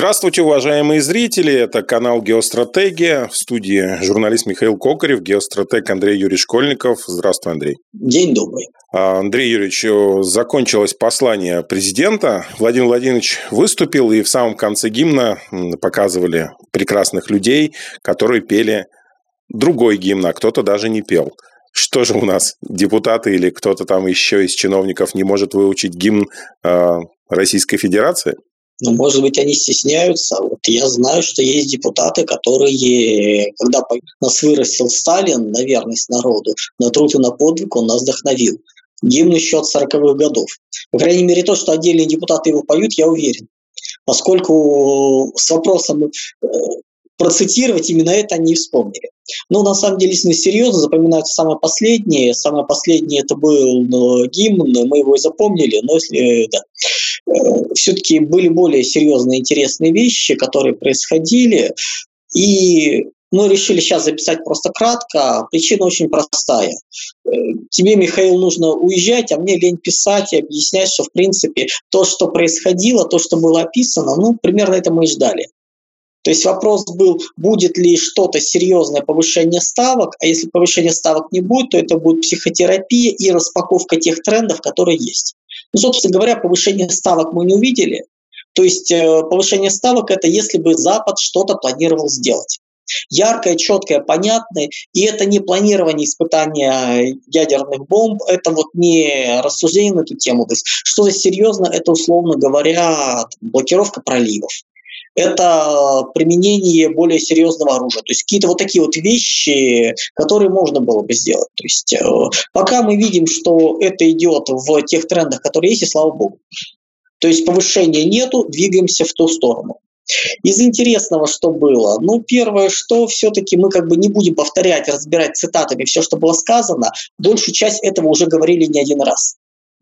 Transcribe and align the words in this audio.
Здравствуйте, 0.00 0.40
уважаемые 0.40 1.02
зрители. 1.02 1.52
Это 1.52 1.82
канал 1.82 2.22
«Геостратегия». 2.22 3.26
В 3.26 3.36
студии 3.36 4.02
журналист 4.02 4.46
Михаил 4.46 4.78
Кокарев, 4.78 5.20
геостратег 5.20 5.90
Андрей 5.90 6.16
Юрьевич 6.16 6.44
Школьников. 6.44 7.00
Здравствуй, 7.06 7.52
Андрей. 7.52 7.76
День 7.92 8.32
добрый. 8.32 8.68
А, 8.94 9.18
Андрей 9.18 9.50
Юрьевич, 9.50 9.84
э, 9.84 10.22
закончилось 10.22 10.94
послание 10.94 11.62
президента. 11.62 12.46
Владимир 12.58 12.86
Владимирович 12.86 13.40
выступил, 13.50 14.10
и 14.10 14.22
в 14.22 14.28
самом 14.30 14.56
конце 14.56 14.88
гимна 14.88 15.36
показывали 15.82 16.48
прекрасных 16.72 17.28
людей, 17.28 17.74
которые 18.00 18.40
пели 18.40 18.86
другой 19.50 19.98
гимн, 19.98 20.24
а 20.24 20.32
кто-то 20.32 20.62
даже 20.62 20.88
не 20.88 21.02
пел. 21.02 21.30
Что 21.72 22.04
же 22.04 22.14
у 22.14 22.24
нас, 22.24 22.54
депутаты 22.62 23.34
или 23.34 23.50
кто-то 23.50 23.84
там 23.84 24.06
еще 24.06 24.46
из 24.46 24.52
чиновников 24.52 25.14
не 25.14 25.24
может 25.24 25.52
выучить 25.52 25.92
гимн 25.92 26.26
э, 26.64 26.98
Российской 27.28 27.76
Федерации? 27.76 28.36
Ну, 28.80 28.92
может 28.92 29.20
быть, 29.20 29.38
они 29.38 29.54
стесняются. 29.54 30.40
Вот 30.40 30.60
я 30.66 30.88
знаю, 30.88 31.22
что 31.22 31.42
есть 31.42 31.70
депутаты, 31.70 32.24
которые, 32.24 33.52
когда 33.58 33.82
нас 34.20 34.42
вырастил 34.42 34.88
Сталин 34.88 35.50
на 35.52 35.62
верность 35.62 36.08
народу, 36.08 36.54
на 36.78 36.90
труд 36.90 37.14
и 37.14 37.18
на 37.18 37.30
подвиг 37.30 37.76
он 37.76 37.86
нас 37.86 38.02
вдохновил. 38.02 38.58
Гимн 39.02 39.34
еще 39.34 39.60
от 39.60 39.74
40-х 39.74 40.14
годов. 40.14 40.48
По 40.90 40.98
крайней 40.98 41.24
мере, 41.24 41.42
то, 41.42 41.54
что 41.56 41.72
отдельные 41.72 42.06
депутаты 42.06 42.50
его 42.50 42.62
поют, 42.62 42.94
я 42.94 43.06
уверен. 43.06 43.48
Поскольку 44.04 45.32
с 45.36 45.50
вопросом 45.50 46.04
э, 46.04 46.46
процитировать 47.16 47.88
именно 47.90 48.10
это 48.10 48.36
они 48.36 48.54
вспомнили. 48.54 49.10
Но 49.48 49.62
на 49.62 49.74
самом 49.74 49.98
деле, 49.98 50.12
если 50.12 50.32
серьезно, 50.32 50.80
запоминаются 50.80 51.34
самое 51.34 51.58
последнее. 51.58 52.34
Самое 52.34 52.66
последнее 52.66 53.22
это 53.22 53.36
был 53.36 53.82
ну, 53.82 54.26
гимн, 54.26 54.88
мы 54.88 54.98
его 54.98 55.14
и 55.14 55.18
запомнили, 55.18 55.80
но 55.82 55.94
если 55.94 56.48
да, 56.50 56.58
э, 56.58 56.62
все-таки 57.74 58.20
были 58.20 58.48
более 58.48 58.84
серьезные 58.84 59.40
интересные 59.40 59.92
вещи, 59.92 60.34
которые 60.34 60.74
происходили. 60.74 61.74
И 62.34 63.06
мы 63.32 63.48
решили 63.48 63.80
сейчас 63.80 64.04
записать 64.04 64.44
просто 64.44 64.70
кратко. 64.70 65.46
Причина 65.50 65.86
очень 65.86 66.08
простая. 66.08 66.76
Э, 67.24 67.30
тебе, 67.70 67.96
Михаил, 67.96 68.38
нужно 68.38 68.72
уезжать, 68.72 69.30
а 69.32 69.38
мне 69.38 69.56
лень 69.56 69.76
писать 69.76 70.32
и 70.32 70.38
объяснять, 70.38 70.88
что, 70.88 71.04
в 71.04 71.12
принципе, 71.12 71.66
то, 71.90 72.04
что 72.04 72.28
происходило, 72.28 73.06
то, 73.06 73.18
что 73.18 73.36
было 73.36 73.62
описано, 73.62 74.16
ну, 74.16 74.36
примерно 74.40 74.74
это 74.74 74.92
мы 74.92 75.04
и 75.04 75.08
ждали. 75.08 75.48
То 76.22 76.30
есть 76.30 76.44
вопрос 76.44 76.84
был, 76.84 77.18
будет 77.36 77.78
ли 77.78 77.96
что-то 77.96 78.40
серьезное 78.40 79.00
повышение 79.00 79.60
ставок, 79.60 80.16
а 80.20 80.26
если 80.26 80.48
повышение 80.48 80.92
ставок 80.92 81.32
не 81.32 81.40
будет, 81.40 81.70
то 81.70 81.78
это 81.78 81.96
будет 81.96 82.22
психотерапия 82.22 83.12
и 83.12 83.30
распаковка 83.30 83.96
тех 83.96 84.22
трендов, 84.22 84.60
которые 84.60 84.98
есть. 84.98 85.34
Ну, 85.72 85.80
собственно 85.80 86.12
говоря, 86.12 86.36
повышение 86.36 86.88
ставок 86.90 87.32
мы 87.32 87.44
не 87.44 87.54
увидели. 87.54 88.04
То 88.54 88.62
есть 88.62 88.90
э, 88.90 89.22
повышение 89.22 89.70
ставок– 89.70 90.10
это 90.12 90.26
если 90.26 90.58
бы 90.58 90.74
Запад 90.74 91.18
что-то 91.18 91.54
планировал 91.56 92.08
сделать. 92.08 92.58
Яркое, 93.08 93.54
четкое, 93.54 94.00
понятное, 94.00 94.68
и 94.92 95.02
это 95.02 95.24
не 95.24 95.38
планирование 95.38 96.06
испытания 96.06 97.16
ядерных 97.28 97.86
бомб, 97.86 98.20
это 98.26 98.50
вот 98.50 98.66
не 98.74 99.40
рассуждение 99.42 99.94
на 99.94 100.00
эту 100.00 100.16
тему. 100.16 100.44
То 100.46 100.54
есть 100.54 100.66
что-то 100.66 101.12
серьезно, 101.12 101.66
это, 101.72 101.92
условно 101.92 102.36
говоря, 102.36 103.26
блокировка 103.40 104.00
проливов 104.00 104.50
это 105.14 106.04
применение 106.14 106.88
более 106.88 107.18
серьезного 107.18 107.76
оружия. 107.76 108.02
То 108.02 108.10
есть 108.10 108.22
какие-то 108.22 108.48
вот 108.48 108.58
такие 108.58 108.82
вот 108.82 108.96
вещи, 108.96 109.94
которые 110.14 110.50
можно 110.50 110.80
было 110.80 111.02
бы 111.02 111.12
сделать. 111.12 111.48
То 111.56 111.64
есть 111.64 111.92
э, 111.92 112.00
пока 112.52 112.82
мы 112.82 112.96
видим, 112.96 113.26
что 113.26 113.78
это 113.80 114.10
идет 114.10 114.48
в 114.48 114.82
тех 114.82 115.06
трендах, 115.06 115.42
которые 115.42 115.70
есть, 115.70 115.82
и 115.82 115.86
слава 115.86 116.10
богу. 116.10 116.38
То 117.18 117.28
есть 117.28 117.44
повышения 117.44 118.04
нету, 118.04 118.46
двигаемся 118.48 119.04
в 119.04 119.12
ту 119.12 119.28
сторону. 119.28 119.78
Из 120.42 120.60
интересного, 120.60 121.26
что 121.26 121.50
было? 121.50 121.98
Ну, 122.00 122.20
первое, 122.20 122.68
что 122.68 123.06
все-таки 123.06 123.56
мы 123.56 123.70
как 123.70 123.88
бы 123.88 123.96
не 123.96 124.08
будем 124.08 124.34
повторять, 124.34 124.88
разбирать 124.88 125.36
цитатами 125.36 125.84
все, 125.84 126.02
что 126.02 126.16
было 126.16 126.32
сказано. 126.32 126.90
Большую 127.18 127.54
часть 127.54 127.82
этого 127.84 128.08
уже 128.08 128.26
говорили 128.26 128.64
не 128.64 128.80
один 128.80 129.00
раз. 129.02 129.36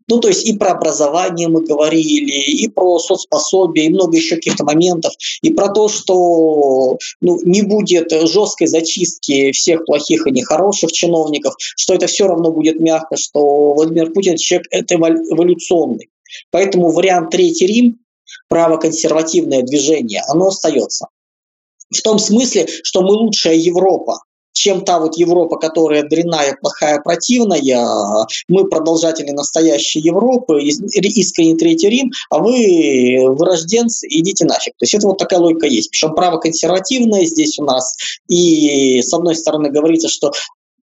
Ну, 0.09 0.19
то 0.19 0.27
есть 0.27 0.45
и 0.45 0.57
про 0.57 0.71
образование 0.71 1.47
мы 1.47 1.63
говорили, 1.63 2.31
и 2.31 2.67
про 2.67 2.97
соцпособие, 2.97 3.85
и 3.85 3.89
много 3.89 4.17
еще 4.17 4.35
каких-то 4.35 4.63
моментов, 4.65 5.13
и 5.43 5.51
про 5.51 5.69
то, 5.69 5.87
что 5.87 6.97
ну, 7.21 7.39
не 7.43 7.61
будет 7.61 8.11
жесткой 8.11 8.67
зачистки 8.67 9.51
всех 9.51 9.85
плохих 9.85 10.25
и 10.25 10.31
нехороших 10.31 10.91
чиновников, 10.91 11.53
что 11.59 11.93
это 11.93 12.07
все 12.07 12.27
равно 12.27 12.51
будет 12.51 12.79
мягко, 12.79 13.17
что 13.17 13.73
Владимир 13.73 14.11
Путин 14.11 14.37
человек 14.37 14.67
это 14.71 14.95
эволюционный. 14.95 16.09
Поэтому 16.51 16.91
вариант 16.91 17.29
Третий 17.29 17.67
Рим, 17.67 17.99
правоконсервативное 18.47 19.61
движение, 19.61 20.21
оно 20.27 20.47
остается. 20.47 21.07
В 21.95 22.01
том 22.01 22.17
смысле, 22.19 22.67
что 22.83 23.01
мы 23.01 23.13
лучшая 23.13 23.55
Европа, 23.55 24.19
чем 24.59 24.83
та 24.83 24.99
вот 24.99 25.17
Европа, 25.17 25.57
которая 25.57 26.03
дрянная, 26.03 26.57
плохая, 26.59 26.99
противная. 27.01 28.27
Мы 28.49 28.65
продолжатели 28.65 29.31
настоящей 29.31 30.01
Европы, 30.01 30.61
искренний 30.61 31.55
Третий 31.55 31.89
Рим, 31.89 32.11
а 32.29 32.39
вы 32.39 33.17
вырожденцы, 33.37 34.05
идите 34.09 34.45
нафиг. 34.45 34.73
То 34.77 34.83
есть 34.83 34.93
это 34.93 35.07
вот 35.07 35.17
такая 35.17 35.39
логика 35.39 35.65
есть. 35.65 35.91
Причем 35.91 36.13
право 36.13 36.37
консервативное 36.37 37.25
здесь 37.25 37.57
у 37.57 37.63
нас. 37.63 37.95
И 38.27 39.01
с 39.01 39.13
одной 39.13 39.35
стороны 39.35 39.69
говорится, 39.69 40.09
что 40.09 40.31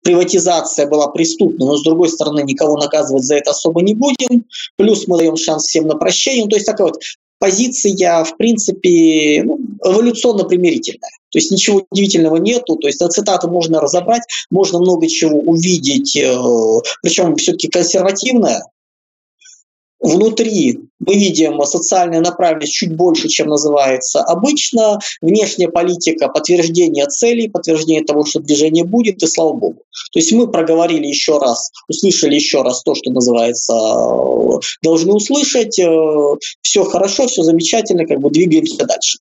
приватизация 0.02 0.86
была 0.86 1.08
преступна, 1.08 1.66
но 1.66 1.76
с 1.76 1.82
другой 1.82 2.10
стороны 2.10 2.42
никого 2.44 2.76
наказывать 2.76 3.24
за 3.24 3.36
это 3.36 3.50
особо 3.50 3.82
не 3.82 3.94
будем. 3.94 4.44
Плюс 4.76 5.08
мы 5.08 5.18
даем 5.18 5.36
шанс 5.36 5.66
всем 5.66 5.88
на 5.88 5.96
прощение. 5.96 6.44
Ну, 6.44 6.50
то 6.50 6.56
есть 6.56 6.66
такая 6.66 6.88
вот 6.88 7.00
позиция, 7.40 8.22
в 8.22 8.36
принципе, 8.36 9.42
ну, 9.44 9.58
эволюционно-примирительная. 9.84 11.10
То 11.34 11.38
есть 11.38 11.50
ничего 11.50 11.82
удивительного 11.90 12.36
нету. 12.36 12.76
То 12.76 12.86
есть 12.86 13.00
на 13.00 13.08
цитаты 13.08 13.48
можно 13.48 13.80
разобрать, 13.80 14.22
можно 14.50 14.78
много 14.78 15.08
чего 15.08 15.40
увидеть, 15.40 16.16
э, 16.16 16.32
причем 17.02 17.34
все-таки 17.34 17.66
консервативная, 17.66 18.62
Внутри 20.04 20.80
мы 20.98 21.14
видим 21.14 21.64
социальная 21.64 22.20
направленность 22.20 22.74
чуть 22.74 22.94
больше, 22.94 23.28
чем 23.28 23.48
называется 23.48 24.20
обычно. 24.20 24.98
Внешняя 25.22 25.68
политика, 25.68 26.28
подтверждение 26.28 27.06
целей, 27.06 27.48
подтверждение 27.48 28.04
того, 28.04 28.26
что 28.26 28.40
движение 28.40 28.84
будет, 28.84 29.22
и 29.22 29.26
слава 29.26 29.54
богу. 29.54 29.80
То 30.12 30.18
есть 30.18 30.30
мы 30.32 30.46
проговорили 30.46 31.06
еще 31.06 31.38
раз, 31.38 31.70
услышали 31.88 32.34
еще 32.34 32.60
раз 32.60 32.82
то, 32.82 32.94
что 32.94 33.10
называется, 33.12 33.72
должны 34.82 35.14
услышать. 35.14 35.78
Э, 35.78 36.34
все 36.60 36.84
хорошо, 36.84 37.26
все 37.26 37.42
замечательно, 37.42 38.06
как 38.06 38.20
бы 38.20 38.28
двигаемся 38.28 38.84
дальше. 38.84 39.18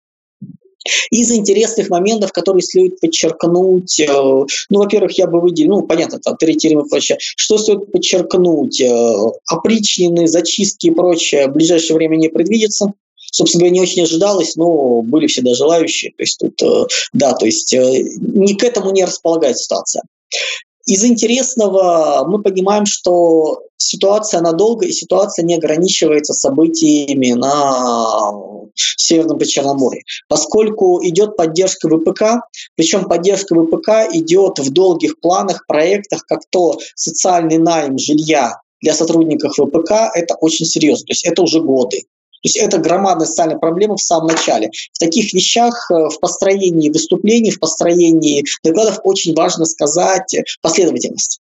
Из 1.10 1.30
интересных 1.30 1.90
моментов, 1.90 2.32
которые 2.32 2.62
следует 2.62 3.00
подчеркнуть, 3.00 4.00
э, 4.00 4.06
ну, 4.06 4.78
во-первых, 4.78 5.12
я 5.18 5.26
бы 5.26 5.40
выделил, 5.40 5.80
ну, 5.80 5.86
понятно, 5.86 6.18
там, 6.18 6.36
третий 6.36 6.70
рынок 6.70 6.86
и 6.86 6.90
прочее. 6.90 7.18
Что 7.20 7.58
стоит 7.58 7.92
подчеркнуть? 7.92 8.80
Э, 8.80 9.14
опричнины, 9.48 10.26
зачистки 10.26 10.88
и 10.88 10.90
прочее 10.90 11.48
в 11.48 11.52
ближайшее 11.52 11.96
время 11.96 12.16
не 12.16 12.28
предвидится. 12.28 12.92
Собственно 13.16 13.60
говоря, 13.60 13.74
не 13.74 13.80
очень 13.80 14.02
ожидалось, 14.02 14.56
но 14.56 15.02
были 15.02 15.26
всегда 15.26 15.54
желающие. 15.54 16.10
То 16.12 16.22
есть 16.22 16.38
тут, 16.38 16.62
э, 16.62 16.86
да, 17.12 17.32
то 17.32 17.46
есть 17.46 17.72
ни 17.72 18.54
к 18.54 18.64
этому 18.64 18.90
не 18.90 19.04
располагает 19.04 19.58
ситуация. 19.58 20.02
Из 20.86 21.04
интересного 21.04 22.24
мы 22.26 22.42
понимаем, 22.42 22.86
что 22.86 23.62
ситуация 23.76 24.40
надолго, 24.40 24.86
и 24.86 24.92
ситуация 24.92 25.44
не 25.44 25.54
ограничивается 25.54 26.32
событиями 26.32 27.32
на 27.32 28.32
Северном 28.74 29.38
Причерноморье, 29.38 30.02
поскольку 30.28 31.00
идет 31.04 31.36
поддержка 31.36 31.88
ВПК, 31.88 32.44
причем 32.74 33.04
поддержка 33.04 33.54
ВПК 33.54 34.14
идет 34.14 34.58
в 34.58 34.72
долгих 34.72 35.20
планах, 35.20 35.66
проектах, 35.66 36.24
как 36.26 36.40
то 36.50 36.78
социальный 36.94 37.58
найм 37.58 37.98
жилья 37.98 38.60
для 38.80 38.94
сотрудников 38.94 39.52
ВПК, 39.56 39.92
это 40.14 40.34
очень 40.40 40.66
серьезно, 40.66 41.06
то 41.06 41.12
есть 41.12 41.24
это 41.24 41.42
уже 41.42 41.60
годы. 41.60 42.04
То 42.42 42.48
есть 42.48 42.56
это 42.56 42.78
громадная 42.78 43.26
социальная 43.26 43.58
проблема 43.58 43.96
в 43.96 44.02
самом 44.02 44.26
начале. 44.26 44.70
В 44.92 44.98
таких 44.98 45.32
вещах, 45.32 45.90
э, 45.90 46.08
в 46.08 46.18
построении 46.20 46.90
выступлений, 46.90 47.50
в 47.50 47.60
построении 47.60 48.44
докладов 48.64 48.98
очень 49.04 49.34
важно 49.34 49.64
сказать 49.64 50.34
последовательность. 50.60 51.40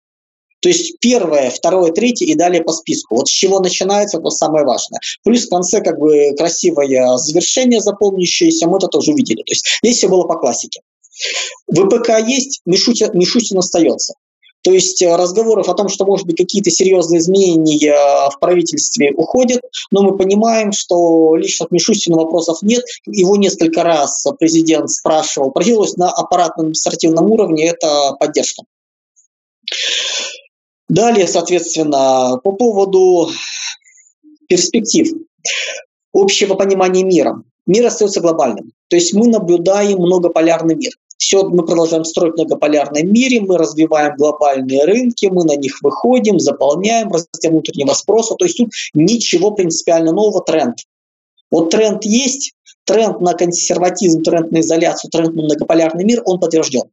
То 0.61 0.69
есть 0.69 0.97
первое, 0.99 1.49
второе, 1.49 1.91
третье 1.91 2.25
и 2.25 2.35
далее 2.35 2.63
по 2.63 2.71
списку. 2.71 3.15
Вот 3.15 3.27
с 3.27 3.31
чего 3.31 3.59
начинается, 3.59 4.19
это 4.19 4.29
самое 4.29 4.65
важное. 4.65 4.99
Плюс 5.23 5.45
в 5.45 5.49
конце 5.49 5.81
как 5.81 5.99
бы 5.99 6.33
красивое 6.37 7.17
завершение 7.17 7.81
запомнящееся, 7.81 8.67
мы 8.67 8.77
это 8.77 8.87
тоже 8.87 9.11
увидели. 9.11 9.43
То 9.43 9.51
есть 9.51 9.79
здесь 9.83 9.97
все 9.97 10.07
было 10.07 10.23
по 10.23 10.35
классике. 10.35 10.81
ВПК 11.69 12.19
есть, 12.25 12.61
Мишутин, 12.65 13.09
Мишутин 13.13 13.57
остается. 13.57 14.13
То 14.63 14.71
есть 14.71 15.01
э, 15.01 15.15
разговоров 15.15 15.67
о 15.67 15.73
том, 15.73 15.89
что, 15.89 16.05
может 16.05 16.25
быть, 16.25 16.37
какие-то 16.37 16.71
серьезные 16.71 17.19
изменения 17.19 17.91
э, 17.91 18.29
в 18.29 18.39
правительстве 18.39 19.11
уходят, 19.13 19.61
но 19.91 20.01
мы 20.01 20.17
понимаем, 20.17 20.71
что 20.71 21.35
лично 21.35 21.67
к 21.67 21.71
Мишустину 21.71 22.17
вопросов 22.17 22.61
нет. 22.61 22.83
Его 23.05 23.35
несколько 23.35 23.83
раз 23.83 24.25
президент 24.39 24.89
спрашивал, 24.89 25.51
проявилось 25.51 25.97
на 25.97 26.09
аппаратном 26.09 26.67
административном 26.67 27.29
уровне, 27.29 27.67
это 27.67 28.15
поддержка. 28.19 28.63
Далее, 30.87 31.27
соответственно, 31.27 32.39
по 32.43 32.53
поводу 32.53 33.31
перспектив. 34.47 35.13
общего 36.13 36.55
понимания 36.55 37.03
мира. 37.03 37.43
Мир 37.65 37.87
остается 37.87 38.21
глобальным. 38.21 38.71
То 38.87 38.95
есть 38.95 39.13
мы 39.13 39.27
наблюдаем 39.27 39.97
многополярный 39.97 40.75
мир. 40.75 40.93
Все, 41.23 41.41
мы 41.45 41.65
продолжаем 41.65 42.03
строить 42.03 42.33
в 42.33 42.37
многополярном 42.37 43.07
мире, 43.13 43.39
мы 43.39 43.57
развиваем 43.57 44.17
глобальные 44.17 44.83
рынки, 44.83 45.27
мы 45.27 45.45
на 45.45 45.55
них 45.55 45.81
выходим, 45.81 46.37
заполняем, 46.37 47.13
растем 47.13 47.51
внутреннего 47.51 47.93
спроса. 47.93 48.35
То 48.35 48.43
есть 48.43 48.57
тут 48.57 48.71
ничего 48.93 49.51
принципиально 49.51 50.11
нового, 50.11 50.43
тренд. 50.43 50.79
Вот 51.49 51.69
тренд 51.69 52.03
есть, 52.03 52.51
тренд 52.83 53.21
на 53.21 53.35
консерватизм, 53.35 54.21
тренд 54.21 54.51
на 54.51 54.59
изоляцию, 54.59 55.11
тренд 55.11 55.33
на 55.33 55.43
многополярный 55.43 56.03
мир, 56.03 56.21
он 56.25 56.41
подтвержден. 56.41 56.89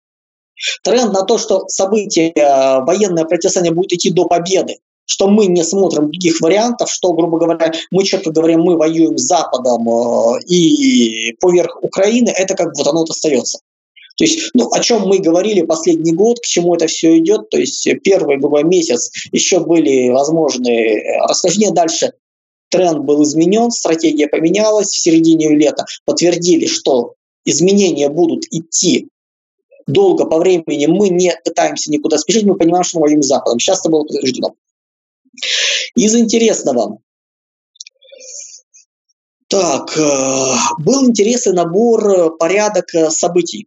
Тренд 0.84 1.12
на 1.12 1.22
то, 1.22 1.36
что 1.36 1.66
события, 1.66 2.28
э, 2.28 2.84
военное 2.84 3.24
противостояние 3.24 3.74
будет 3.74 3.94
идти 3.94 4.10
до 4.10 4.26
победы, 4.26 4.76
что 5.06 5.26
мы 5.26 5.46
не 5.46 5.64
смотрим 5.64 6.04
других 6.04 6.40
вариантов, 6.40 6.88
что, 6.88 7.12
грубо 7.14 7.36
говоря, 7.36 7.72
мы 7.90 8.04
четко 8.04 8.30
говорим, 8.30 8.60
мы 8.60 8.76
воюем 8.76 9.18
с 9.18 9.22
Западом 9.22 9.88
э, 9.88 10.42
и 10.46 11.32
поверх 11.40 11.82
Украины, 11.82 12.28
это 12.28 12.54
как 12.54 12.76
вот 12.76 12.86
оно 12.86 13.00
вот 13.00 13.10
остается. 13.10 13.58
То 14.20 14.24
есть, 14.26 14.50
ну, 14.52 14.68
о 14.70 14.80
чем 14.80 15.08
мы 15.08 15.18
говорили 15.18 15.62
последний 15.62 16.12
год, 16.12 16.40
к 16.40 16.44
чему 16.44 16.74
это 16.74 16.86
все 16.88 17.16
идет, 17.16 17.48
то 17.48 17.56
есть 17.56 17.88
первый, 18.04 18.36
грубо 18.36 18.62
месяц 18.62 19.10
еще 19.32 19.60
были 19.60 20.10
возможны 20.10 20.68
э, 20.68 21.26
расхождения, 21.26 21.72
дальше 21.72 22.12
тренд 22.68 22.98
был 22.98 23.22
изменен, 23.22 23.70
стратегия 23.70 24.28
поменялась, 24.28 24.88
в 24.88 25.00
середине 25.00 25.48
лета 25.48 25.86
подтвердили, 26.04 26.66
что 26.66 27.14
изменения 27.46 28.10
будут 28.10 28.44
идти 28.50 29.08
долго 29.86 30.26
по 30.26 30.38
времени, 30.38 30.84
мы 30.84 31.08
не 31.08 31.34
пытаемся 31.42 31.90
никуда 31.90 32.18
спешить, 32.18 32.44
мы 32.44 32.56
понимаем, 32.56 32.84
что 32.84 32.98
мы 32.98 33.04
воюем 33.06 33.22
с 33.22 33.26
Западом. 33.26 33.58
Сейчас 33.58 33.80
это 33.80 33.88
было 33.88 34.04
подтверждено. 34.04 34.54
Из 35.94 36.14
интересного. 36.14 36.98
Так, 39.48 39.96
э, 39.96 40.54
был 40.80 41.08
интересный 41.08 41.54
набор, 41.54 42.06
э, 42.06 42.30
порядок 42.38 42.94
э, 42.94 43.08
событий. 43.08 43.66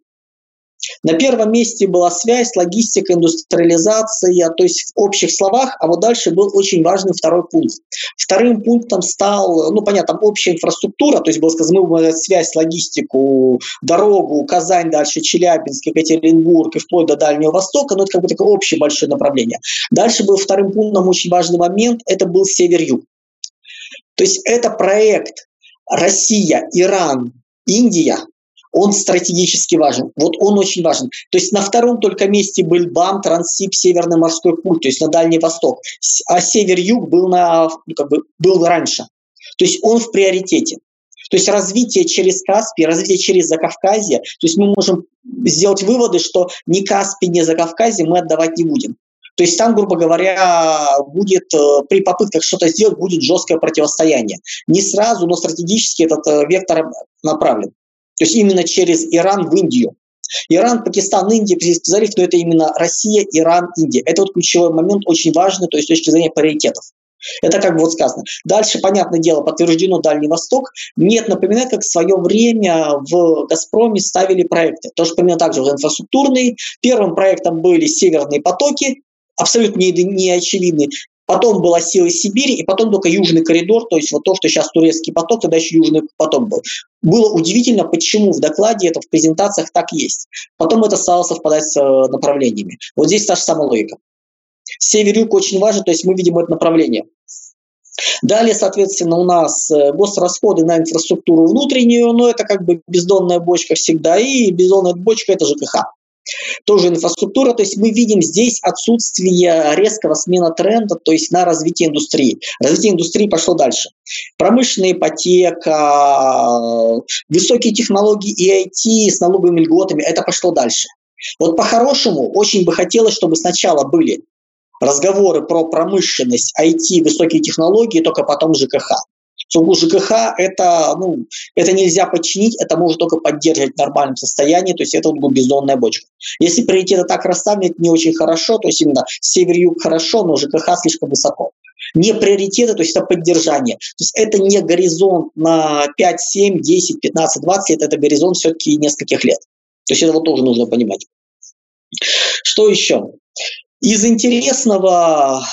На 1.03 1.13
первом 1.13 1.51
месте 1.51 1.88
была 1.88 2.12
связь, 2.12 2.56
логистика, 2.56 3.13
индустриализация, 3.13 4.50
то 4.50 4.63
есть 4.63 4.91
в 4.95 5.00
общих 5.00 5.31
словах, 5.31 5.75
а 5.80 5.88
вот 5.88 6.00
дальше 6.00 6.31
был 6.31 6.51
очень 6.53 6.83
важный 6.83 7.13
второй 7.13 7.47
пункт. 7.47 7.75
Вторым 8.18 8.62
пунктом 8.62 9.01
стал, 9.01 9.71
ну 9.71 9.81
понятно, 9.81 10.18
общая 10.19 10.53
инфраструктура, 10.53 11.19
то 11.19 11.30
есть 11.30 11.39
было 11.39 11.50
сказано, 11.50 11.81
мы 11.81 12.12
связь, 12.13 12.56
логистику, 12.56 13.59
дорогу, 13.81 14.44
Казань, 14.45 14.91
дальше 14.91 15.21
Челябинск, 15.21 15.85
Екатеринбург 15.85 16.75
и 16.75 16.80
вплоть 16.80 17.07
до 17.07 17.15
Дальнего 17.15 17.51
Востока, 17.51 17.95
но 17.95 18.03
это 18.03 18.13
как 18.13 18.21
бы 18.21 18.27
такое 18.27 18.47
общее 18.47 18.80
большое 18.80 19.09
направление. 19.09 19.59
Дальше 19.91 20.24
был 20.24 20.38
вторым 20.38 20.71
пунктом 20.71 21.07
очень 21.07 21.30
важный 21.30 21.57
момент, 21.57 22.01
это 22.06 22.25
был 22.25 22.45
север-юг. 22.45 23.03
То 24.15 24.24
есть 24.24 24.41
это 24.45 24.69
проект 24.69 25.47
Россия, 25.89 26.68
Иран, 26.74 27.33
Индия, 27.65 28.18
он 28.73 28.91
стратегически 28.91 29.75
важен. 29.75 30.11
Вот 30.15 30.35
он 30.39 30.57
очень 30.57 30.83
важен. 30.83 31.09
То 31.29 31.37
есть 31.37 31.53
на 31.53 31.61
втором 31.61 31.99
только 31.99 32.27
месте 32.27 32.63
был 32.65 32.87
БАМ, 32.87 33.21
Транссиб, 33.21 33.73
Северный 33.73 34.17
морской 34.17 34.57
путь, 34.57 34.81
то 34.81 34.87
есть 34.87 34.99
на 34.99 35.07
Дальний 35.07 35.39
Восток. 35.39 35.79
А 36.25 36.41
Север-Юг 36.41 37.07
был, 37.09 37.29
на, 37.29 37.69
ну, 37.85 37.95
как 37.95 38.09
бы, 38.09 38.23
был 38.39 38.65
раньше. 38.65 39.05
То 39.57 39.65
есть 39.65 39.79
он 39.83 39.99
в 39.99 40.11
приоритете. 40.11 40.77
То 41.29 41.37
есть 41.37 41.47
развитие 41.47 42.05
через 42.05 42.43
Каспий, 42.43 42.85
развитие 42.85 43.17
через 43.17 43.47
Закавказье, 43.47 44.19
то 44.19 44.47
есть 44.47 44.57
мы 44.57 44.73
можем 44.75 45.05
сделать 45.45 45.81
выводы, 45.83 46.19
что 46.19 46.49
ни 46.65 46.81
Каспий, 46.81 47.29
ни 47.29 47.41
Закавказье 47.41 48.05
мы 48.05 48.19
отдавать 48.19 48.57
не 48.57 48.65
будем. 48.65 48.97
То 49.35 49.43
есть 49.43 49.57
там, 49.57 49.73
грубо 49.73 49.95
говоря, 49.95 50.89
будет 51.07 51.51
э, 51.55 51.81
при 51.89 52.01
попытках 52.01 52.43
что-то 52.43 52.67
сделать, 52.67 52.99
будет 52.99 53.23
жесткое 53.23 53.57
противостояние. 53.57 54.39
Не 54.67 54.81
сразу, 54.81 55.25
но 55.25 55.35
стратегически 55.35 56.03
этот 56.03 56.27
э, 56.27 56.45
вектор 56.47 56.91
направлен. 57.23 57.73
То 58.23 58.25
есть 58.25 58.37
именно 58.37 58.63
через 58.63 59.05
Иран 59.13 59.49
в 59.49 59.53
Индию. 59.53 59.95
Иран, 60.47 60.85
Пакистан, 60.85 61.29
Индия, 61.29 61.57
Персидский 61.57 61.91
залив, 61.91 62.11
но 62.15 62.23
это 62.23 62.37
именно 62.37 62.73
Россия, 62.77 63.27
Иран, 63.33 63.67
Индия. 63.75 63.99
Это 64.05 64.21
вот 64.21 64.33
ключевой 64.33 64.69
момент, 64.69 65.03
очень 65.07 65.33
важный, 65.33 65.67
то 65.67 65.75
есть 65.75 65.87
с 65.87 65.91
точки 65.91 66.09
зрения 66.09 66.31
приоритетов. 66.31 66.85
Это 67.41 67.59
как 67.59 67.75
бы 67.75 67.81
вот 67.81 67.91
сказано. 67.91 68.23
Дальше, 68.45 68.79
понятное 68.79 69.19
дело, 69.19 69.41
подтверждено 69.41 69.99
Дальний 69.99 70.29
Восток. 70.29 70.71
Нет, 70.95 71.27
напоминает, 71.27 71.69
как 71.69 71.81
в 71.81 71.89
свое 71.89 72.15
время 72.15 72.93
в 73.09 73.45
«Газпроме» 73.47 73.99
ставили 73.99 74.43
проекты. 74.43 74.89
Тоже 74.95 75.15
примерно 75.15 75.39
так 75.39 75.53
же 75.53 75.59
инфраструктурные. 75.59 76.55
Первым 76.79 77.15
проектом 77.15 77.61
были 77.61 77.87
«Северные 77.87 78.41
потоки», 78.41 79.01
абсолютно 79.35 79.79
не, 79.79 79.91
не 79.91 80.31
очевидный. 80.31 80.87
Потом 81.33 81.63
была 81.63 81.81
сила 81.81 82.12
Сибири, 82.12 82.53
и 82.53 82.63
потом 82.63 82.91
только 82.91 83.09
Южный 83.09 83.44
коридор, 83.44 83.88
то 83.89 83.97
есть 83.97 84.12
вот 84.12 84.24
то, 84.24 84.35
что 84.35 84.47
сейчас 84.47 84.69
турецкий 84.69 85.12
поток, 85.12 85.41
тогда 85.41 85.57
еще 85.57 85.77
Южный 85.77 86.03
поток 86.15 86.47
был. 86.47 86.62
Было 87.01 87.31
удивительно, 87.31 87.85
почему 87.85 88.31
в 88.31 88.39
докладе 88.39 88.89
это 88.89 89.01
в 89.01 89.09
презентациях 89.09 89.71
так 89.71 89.91
есть. 89.91 90.27
Потом 90.57 90.83
это 90.83 90.95
стало 90.95 91.24
совпадать 91.24 91.63
с 91.63 91.75
э, 91.75 92.07
направлениями. 92.12 92.77
Вот 92.95 93.07
здесь 93.07 93.25
та 93.25 93.33
же 93.33 93.41
самая 93.41 93.68
логика. 93.68 93.97
Север-юг 94.77 95.33
очень 95.33 95.59
важен, 95.59 95.83
то 95.83 95.89
есть 95.89 96.06
мы 96.06 96.13
видим 96.13 96.38
это 96.38 96.51
направление. 96.51 97.06
Далее, 98.21 98.53
соответственно, 98.53 99.18
у 99.18 99.24
нас 99.24 99.71
э, 99.71 99.91
госрасходы 99.91 100.63
на 100.63 100.77
инфраструктуру 100.77 101.47
внутреннюю, 101.47 102.13
но 102.13 102.30
это 102.30 102.44
как 102.44 102.63
бы 102.63 102.81
бездонная 102.88 103.39
бочка 103.39 103.74
всегда, 103.74 104.19
и 104.19 104.51
бездонная 104.51 104.94
бочка– 104.94 105.31
это 105.33 105.45
ЖКХ 105.45 105.94
тоже 106.65 106.87
инфраструктура. 106.89 107.53
То 107.53 107.63
есть 107.63 107.77
мы 107.77 107.91
видим 107.91 108.21
здесь 108.21 108.59
отсутствие 108.61 109.75
резкого 109.75 110.13
смена 110.13 110.51
тренда, 110.51 110.95
то 110.95 111.11
есть 111.11 111.31
на 111.31 111.45
развитие 111.45 111.89
индустрии. 111.89 112.39
Развитие 112.59 112.93
индустрии 112.93 113.27
пошло 113.27 113.55
дальше. 113.55 113.89
Промышленная 114.37 114.91
ипотека, 114.93 115.81
высокие 117.29 117.73
технологии 117.73 118.31
и 118.31 118.65
IT 118.65 119.09
с 119.11 119.19
налоговыми 119.19 119.61
льготами, 119.61 120.03
это 120.03 120.21
пошло 120.21 120.51
дальше. 120.51 120.87
Вот 121.39 121.55
по-хорошему 121.55 122.31
очень 122.33 122.65
бы 122.65 122.73
хотелось, 122.73 123.13
чтобы 123.13 123.35
сначала 123.35 123.87
были 123.87 124.21
разговоры 124.81 125.41
про 125.45 125.65
промышленность, 125.65 126.53
IT, 126.59 127.03
высокие 127.03 127.41
технологии, 127.41 128.01
только 128.01 128.23
потом 128.23 128.53
ЖКХ. 128.53 128.91
Сугубо 129.48 129.75
ЖКХ 129.75 130.34
это, 130.38 130.95
ну, 130.98 131.25
это 131.56 131.74
нельзя 131.74 132.06
подчинить, 132.06 132.56
это 132.62 132.78
может 132.78 133.00
только 133.00 133.18
поддерживать 133.18 133.74
в 133.74 133.78
нормальном 133.78 134.16
состоянии, 134.16 134.74
то 134.74 134.84
есть 134.84 134.95
это 134.95 135.10
вот 135.10 135.31
бездонная 135.31 135.75
бочка. 135.75 136.07
Если 136.40 136.63
приоритеты 136.63 137.04
так 137.04 137.25
расставлены, 137.25 137.72
это 137.72 137.81
не 137.81 137.90
очень 137.90 138.13
хорошо, 138.13 138.57
то 138.57 138.68
есть 138.68 138.81
именно 138.81 139.06
север-юг 139.22 139.81
хорошо, 139.81 140.24
но 140.24 140.36
ЖКХ 140.36 140.78
слишком 140.81 141.10
высоко. 141.10 141.51
Не 141.95 142.13
приоритеты, 142.13 142.74
то 142.74 142.81
есть 142.81 142.95
это 142.95 143.06
поддержание. 143.06 143.75
То 143.75 144.01
есть 144.01 144.16
это 144.16 144.38
не 144.40 144.62
горизонт 144.62 145.31
на 145.36 145.86
5, 145.98 146.22
7, 146.22 146.62
10, 146.62 147.01
15, 147.01 147.44
20 147.44 147.69
лет, 147.69 147.81
это 147.81 147.98
горизонт 147.98 148.38
все-таки 148.38 148.78
нескольких 148.78 149.24
лет. 149.24 149.40
То 149.85 149.94
есть 149.94 150.04
это 150.04 150.14
вот 150.14 150.23
тоже 150.23 150.44
нужно 150.44 150.66
понимать. 150.66 151.06
Что 152.44 152.69
еще? 152.69 153.12
Из 153.81 154.06
интересного 154.06 155.45